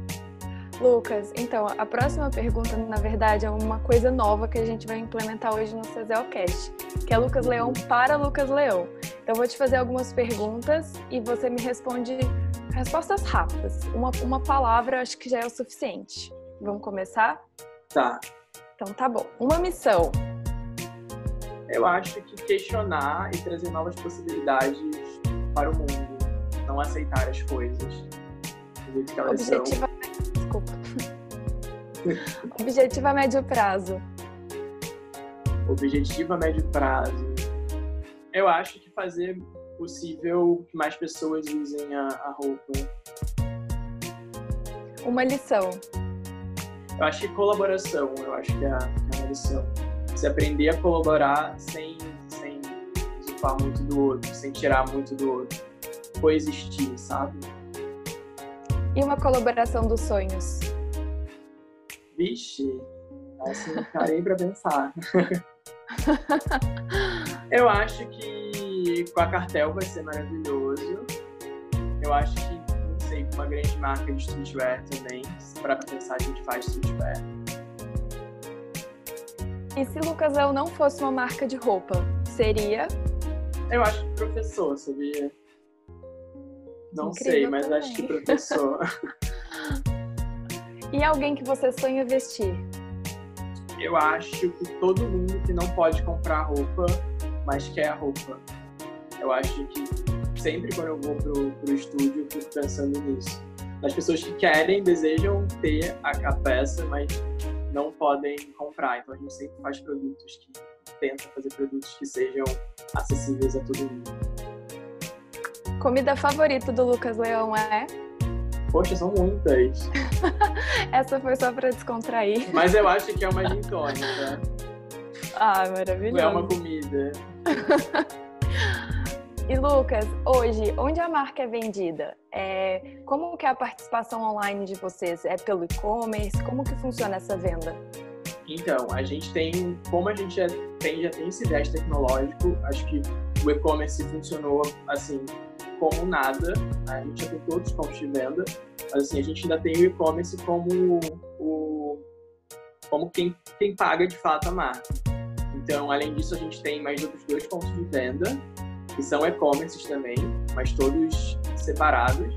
Lucas, 0.81 1.33
então, 1.35 1.67
a 1.67 1.85
próxima 1.85 2.31
pergunta, 2.31 2.77
na 2.77 2.97
verdade, 2.97 3.45
é 3.45 3.51
uma 3.51 3.81
coisa 3.81 4.13
nova 4.13 4.47
que 4.47 4.59
a 4.59 4.65
gente 4.65 4.87
vai 4.87 4.99
implementar 4.99 5.53
hoje 5.53 5.75
no 5.75 5.83
CZLcast, 5.83 6.73
que 7.07 7.13
é 7.13 7.19
Lucas 7.19 7.47
Leão 7.47 7.73
para 7.89 8.17
Lucas 8.17 8.49
Leão. 8.49 8.89
Então, 9.23 9.35
eu 9.35 9.35
vou 9.35 9.47
te 9.47 9.57
fazer 9.57 9.77
algumas 9.77 10.13
perguntas 10.13 10.93
e 11.11 11.21
você 11.21 11.51
me 11.51 11.61
responde 11.61 12.19
respostas 12.73 13.23
rápidas. 13.23 13.81
Uma, 13.95 14.11
uma 14.23 14.41
palavra, 14.43 15.01
acho 15.01 15.19
que 15.19 15.29
já 15.29 15.41
é 15.41 15.47
o 15.47 15.51
suficiente. 15.51 16.33
Vamos 16.61 16.83
começar? 16.83 17.41
Tá. 17.89 18.19
Então, 18.75 18.95
tá 18.95 19.09
bom. 19.09 19.27
Uma 19.39 19.59
missão 19.59 20.11
eu 21.69 21.85
acho 21.87 22.21
que 22.23 22.35
questionar 22.45 23.31
e 23.35 23.39
trazer 23.43 23.71
novas 23.71 23.95
possibilidades 23.97 24.79
para 25.55 25.71
o 25.71 25.77
mundo, 25.77 26.19
não 26.67 26.81
aceitar 26.81 27.29
as 27.29 27.43
coisas 27.43 27.79
do 27.85 28.93
jeito 28.93 29.13
que 29.13 29.21
elas 29.21 29.49
Objetiva... 29.49 29.87
são. 29.87 29.99
Desculpa. 30.33 30.73
Objetivo 32.61 33.09
a 33.09 33.15
médio 33.15 33.43
prazo. 33.43 34.01
Objetivo 35.69 36.33
a 36.33 36.39
médio 36.39 36.65
prazo. 36.69 37.13
Eu 38.33 38.49
acho 38.49 38.81
que 38.81 38.89
fazer 38.91 39.39
possível 39.77 40.67
que 40.71 40.77
mais 40.77 40.97
pessoas 40.97 41.47
usem 41.47 41.95
a, 41.95 42.09
a 42.09 42.31
roupa. 42.33 42.73
Uma 45.05 45.25
lição. 45.25 45.71
Eu 46.99 47.05
acho 47.05 47.21
que 47.21 47.29
colaboração, 47.35 48.15
eu 48.19 48.33
acho 48.35 48.59
que 48.59 48.65
é 48.65 48.71
a, 48.71 48.79
que 48.79 49.21
é 49.21 49.23
a 49.23 49.27
lição. 49.27 49.65
Você 50.09 50.27
aprender 50.27 50.71
a 50.71 50.81
colaborar 50.81 51.55
sem, 51.61 51.99
sem 52.29 52.61
usurpar 53.21 53.61
muito 53.61 53.83
do 53.85 54.01
outro, 54.01 54.35
sem 54.35 54.51
tirar 54.51 54.91
muito 54.91 55.15
do 55.15 55.33
outro. 55.33 55.63
Coexistir, 56.19 56.99
sabe? 56.99 57.39
E 58.97 59.05
uma 59.05 59.17
colaboração 59.17 59.87
dos 59.87 60.01
sonhos? 60.01 60.61
Vixe, 62.17 62.81
assim, 63.47 63.75
parei 63.93 64.23
pra 64.23 64.35
pensar. 64.35 64.93
eu 67.51 67.69
acho 67.69 68.07
que 68.09 69.05
com 69.13 69.21
a 69.21 69.27
cartel 69.27 69.73
vai 69.73 69.83
ser 69.83 70.03
maravilhoso. 70.03 71.05
Eu 72.03 72.15
acho 72.15 72.35
que, 72.35 72.55
não 72.55 73.01
sei, 73.01 73.25
com 73.25 73.35
uma 73.35 73.47
grande 73.47 73.77
marca 73.79 74.13
de 74.13 74.21
streetwear 74.21 74.85
também, 74.85 75.23
para 75.61 75.77
pensar 75.77 76.17
a 76.17 76.23
gente 76.23 76.43
faz 76.45 76.67
streetwear. 76.67 77.17
E 79.77 79.85
se 79.85 80.01
Lucas 80.01 80.37
El 80.37 80.53
não 80.53 80.67
fosse 80.67 81.03
uma 81.03 81.13
marca 81.13 81.47
de 81.47 81.57
roupa, 81.57 82.05
seria? 82.25 82.89
Eu 83.71 83.83
acho 83.83 84.03
que 84.05 84.11
professor, 84.15 84.77
sabia? 84.77 85.31
Não 86.93 87.11
Incrível 87.11 87.33
sei, 87.33 87.47
mas 87.47 87.63
também. 87.63 87.79
acho 87.79 87.95
que 87.95 88.03
professor. 88.03 88.81
e 90.93 91.05
alguém 91.05 91.35
que 91.35 91.45
você 91.45 91.71
sonha 91.73 92.05
vestir? 92.05 92.55
Eu 93.81 93.97
acho 93.97 94.51
que 94.51 94.65
todo 94.81 95.03
mundo 95.03 95.41
que 95.47 95.53
não 95.53 95.69
pode 95.71 96.03
comprar 96.03 96.43
roupa, 96.43 96.87
mas 97.47 97.69
quer 97.69 97.89
a 97.89 97.95
roupa. 97.95 98.39
Eu 99.21 99.31
acho 99.33 99.65
que 99.67 99.85
sempre 100.41 100.75
quando 100.75 100.89
eu 100.89 101.01
vou 101.01 101.15
pro, 101.17 101.51
pro 101.53 101.75
estúdio, 101.75 102.23
eu 102.23 102.27
fico 102.31 102.55
pensando 102.55 103.01
nisso. 103.01 103.43
Nas 103.81 103.95
pessoas 103.95 104.23
que 104.23 104.33
querem, 104.35 104.83
desejam 104.83 105.47
ter 105.61 105.97
a, 106.03 106.11
a 106.29 106.37
peça, 106.37 106.85
mas 106.87 107.07
não 107.73 107.93
podem 107.93 108.37
comprar. 108.57 108.99
Então 108.99 109.15
a 109.15 109.17
gente 109.17 109.33
sempre 109.33 109.63
faz 109.63 109.81
produtos 109.81 110.37
que 110.37 110.53
tenta 110.99 111.25
fazer 111.35 111.49
produtos 111.51 111.95
que 111.97 112.07
sejam 112.07 112.45
acessíveis 112.97 113.55
a 113.55 113.61
todo 113.61 113.79
mundo. 113.79 114.11
Comida 115.81 116.17
favorita 116.17 116.73
do 116.73 116.85
Lucas 116.85 117.17
Leão 117.17 117.55
é? 117.55 117.87
Poxa, 118.73 118.97
são 118.97 119.15
muitas. 119.17 119.89
Essa 120.93 121.21
foi 121.21 121.37
só 121.37 121.53
para 121.53 121.71
descontrair. 121.71 122.49
Mas 122.53 122.75
eu 122.75 122.87
acho 122.89 123.13
que 123.15 123.25
é 123.25 123.29
uma 123.29 123.49
gin 123.49 123.61
tônica. 123.63 124.41
Ah, 125.35 125.65
maravilhoso. 125.71 126.19
É 126.19 126.27
uma 126.27 126.47
comida. 126.47 127.13
E 129.51 129.57
Lucas, 129.57 130.05
hoje, 130.27 130.75
onde 130.77 131.01
a 131.01 131.09
marca 131.09 131.45
é 131.45 131.47
vendida? 131.47 132.15
É, 132.31 132.99
como 133.07 133.35
que 133.35 133.47
é 133.47 133.49
a 133.49 133.55
participação 133.55 134.23
online 134.23 134.67
de 134.67 134.75
vocês? 134.75 135.25
É 135.25 135.37
pelo 135.39 135.65
e-commerce? 135.65 136.45
Como 136.45 136.63
que 136.63 136.75
funciona 136.75 137.17
essa 137.17 137.35
venda? 137.35 137.75
Então, 138.47 138.89
a 138.93 139.03
gente 139.03 139.33
tem, 139.33 139.79
como 139.91 140.11
a 140.11 140.15
gente 140.15 140.37
já 140.37 140.47
tem, 140.79 141.03
já 141.03 141.09
tem 141.09 141.29
esse 141.29 141.49
viés 141.49 141.71
tecnológico, 141.71 142.59
acho 142.65 142.85
que 142.89 143.01
o 143.43 143.51
e-commerce 143.51 144.05
funcionou 144.05 144.61
assim 144.87 145.25
como 145.81 146.05
nada. 146.05 146.53
A 146.91 147.01
gente 147.01 147.25
já 147.25 147.31
tem 147.31 147.39
todos 147.49 147.69
os 147.69 147.73
pontos 147.75 147.99
de 147.99 148.07
venda, 148.07 148.45
mas 148.93 149.05
assim, 149.05 149.21
a 149.21 149.23
gente 149.23 149.43
ainda 149.43 149.61
tem 149.61 149.73
o 149.77 149.85
e-commerce 149.87 150.37
como 150.39 151.01
o 151.39 151.59
como 152.91 153.11
quem, 153.11 153.37
quem 153.59 153.77
paga 153.77 154.07
de 154.07 154.17
fato 154.17 154.49
a 154.49 154.53
marca. 154.53 154.89
Então, 155.55 155.91
além 155.91 156.15
disso, 156.15 156.35
a 156.35 156.39
gente 156.39 156.63
tem 156.63 156.83
mais 156.83 157.03
outros 157.03 157.23
dois 157.25 157.47
pontos 157.47 157.71
de 157.75 157.85
venda, 157.85 158.25
que 158.95 159.03
são 159.03 159.27
e-commerces 159.27 159.85
também, 159.85 160.17
mas 160.55 160.73
todos 160.73 161.39
separados. 161.57 162.35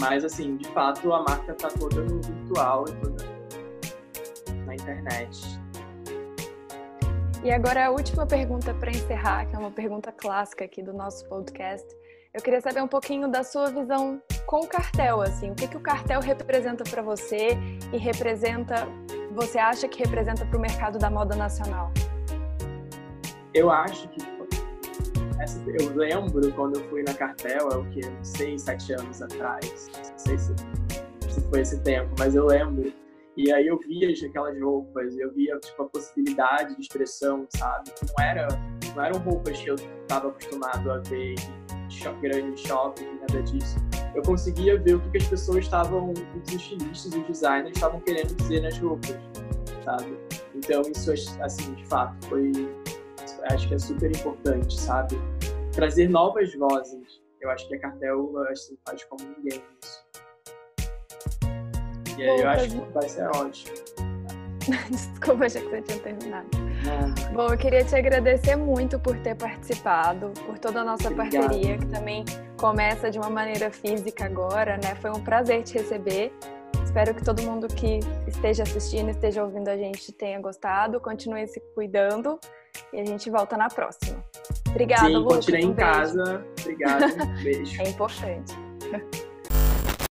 Mas, 0.00 0.24
assim, 0.24 0.56
de 0.56 0.66
fato, 0.68 1.12
a 1.12 1.22
marca 1.22 1.52
está 1.52 1.68
toda 1.68 2.00
no 2.00 2.20
virtual 2.20 2.86
e 2.88 2.92
toda 2.92 3.24
na 4.64 4.74
internet. 4.74 5.60
E 7.44 7.50
agora 7.50 7.86
a 7.86 7.90
última 7.90 8.24
pergunta 8.24 8.72
para 8.74 8.90
encerrar, 8.90 9.46
que 9.46 9.56
é 9.56 9.58
uma 9.58 9.70
pergunta 9.70 10.12
clássica 10.12 10.64
aqui 10.64 10.82
do 10.82 10.92
nosso 10.92 11.24
podcast. 11.28 11.86
Eu 12.34 12.40
queria 12.40 12.62
saber 12.62 12.80
um 12.80 12.88
pouquinho 12.88 13.28
da 13.28 13.44
sua 13.44 13.70
visão 13.70 14.18
com 14.46 14.60
o 14.60 14.66
cartel, 14.66 15.20
assim, 15.20 15.50
o 15.50 15.54
que, 15.54 15.68
que 15.68 15.76
o 15.76 15.80
cartel 15.80 16.18
representa 16.18 16.82
para 16.82 17.02
você 17.02 17.58
e 17.92 17.98
representa, 17.98 18.88
você 19.32 19.58
acha 19.58 19.86
que 19.86 20.02
representa 20.02 20.46
para 20.46 20.56
o 20.56 20.60
mercado 20.60 20.98
da 20.98 21.10
moda 21.10 21.36
nacional? 21.36 21.92
Eu 23.52 23.70
acho 23.70 24.08
que 24.08 24.22
eu 25.78 25.94
lembro 25.94 26.50
quando 26.52 26.78
eu 26.78 26.88
fui 26.88 27.02
na 27.02 27.12
cartel, 27.12 27.68
é 27.70 27.76
o 27.76 27.84
que 27.90 28.00
seis, 28.22 28.62
sete 28.62 28.94
anos 28.94 29.20
atrás, 29.20 29.90
não 29.94 30.18
sei 30.18 30.38
se, 30.38 30.54
se 31.28 31.40
foi 31.50 31.60
esse 31.60 31.82
tempo, 31.82 32.14
mas 32.18 32.34
eu 32.34 32.46
lembro 32.46 32.90
e 33.36 33.52
aí 33.52 33.66
eu 33.66 33.78
via 33.78 34.10
aquelas 34.26 34.58
roupas, 34.58 35.18
eu 35.18 35.30
via 35.34 35.58
tipo 35.58 35.82
a 35.82 35.86
possibilidade 35.86 36.76
de 36.76 36.80
expressão, 36.80 37.46
sabe? 37.50 37.90
Não 38.08 38.24
era, 38.24 38.48
não 38.96 39.04
eram 39.04 39.18
roupas 39.20 39.60
que 39.60 39.68
eu 39.68 39.74
estava 39.74 40.28
acostumado 40.28 40.90
a 40.90 40.98
ver 40.98 41.34
shop, 41.92 42.20
grande 42.20 42.60
shopping, 42.60 43.18
nada 43.20 43.42
disso. 43.42 43.76
Eu 44.14 44.22
conseguia 44.22 44.78
ver 44.78 44.96
o 44.96 45.00
que, 45.00 45.10
que 45.10 45.18
as 45.18 45.26
pessoas 45.26 45.64
estavam, 45.64 46.12
os 46.12 46.52
estilistas, 46.52 47.14
os 47.14 47.26
designers 47.26 47.74
estavam 47.74 48.00
querendo 48.00 48.34
dizer 48.34 48.60
nas 48.60 48.78
roupas, 48.78 49.16
sabe? 49.84 50.18
Então 50.54 50.82
isso, 50.82 51.12
assim, 51.40 51.74
de 51.74 51.84
fato, 51.86 52.14
foi, 52.26 52.52
acho 53.50 53.68
que 53.68 53.74
é 53.74 53.78
super 53.78 54.10
importante, 54.10 54.78
sabe? 54.80 55.16
Trazer 55.72 56.08
novas 56.08 56.54
vozes. 56.54 57.22
Eu 57.40 57.50
acho 57.50 57.66
que 57.66 57.74
a 57.74 57.80
Cartel 57.80 58.32
assim, 58.50 58.78
faz 58.86 59.02
como 59.04 59.24
ninguém 59.36 59.60
isso. 59.82 60.02
E 62.18 62.22
aí 62.22 62.40
eu 62.40 62.48
acho 62.48 62.68
que 62.70 62.92
vai 62.92 63.08
ser 63.08 63.26
ótimo. 63.28 63.74
Desculpa, 64.90 65.46
achei 65.46 65.62
que 65.62 65.70
você 65.70 65.82
tinha 65.82 65.98
terminado. 65.98 66.48
Bom, 67.32 67.48
eu 67.48 67.58
queria 67.58 67.84
te 67.84 67.94
agradecer 67.94 68.56
muito 68.56 68.98
por 68.98 69.18
ter 69.18 69.34
participado, 69.34 70.32
por 70.46 70.58
toda 70.58 70.80
a 70.80 70.84
nossa 70.84 71.10
Obrigado. 71.10 71.42
parceria, 71.42 71.78
que 71.78 71.86
também 71.86 72.24
começa 72.58 73.10
de 73.10 73.18
uma 73.18 73.30
maneira 73.30 73.70
física 73.70 74.24
agora, 74.24 74.76
né? 74.76 74.94
Foi 75.00 75.10
um 75.10 75.22
prazer 75.22 75.62
te 75.62 75.74
receber. 75.74 76.32
Espero 76.84 77.14
que 77.14 77.24
todo 77.24 77.42
mundo 77.42 77.68
que 77.68 78.00
esteja 78.26 78.64
assistindo, 78.64 79.10
esteja 79.10 79.42
ouvindo 79.42 79.68
a 79.68 79.76
gente 79.76 80.12
tenha 80.12 80.40
gostado. 80.40 81.00
Continue 81.00 81.46
se 81.46 81.60
cuidando 81.74 82.38
e 82.92 83.00
a 83.00 83.04
gente 83.04 83.30
volta 83.30 83.56
na 83.56 83.68
próxima. 83.68 84.22
Obrigada, 84.68 85.06
Sim, 85.06 85.16
Lucas. 85.16 85.48
Um 85.48 85.56
em 85.56 85.74
casa. 85.74 86.44
Obrigado. 86.60 87.04
Beijo. 87.42 87.80
É 87.80 87.88
importante. 87.88 88.71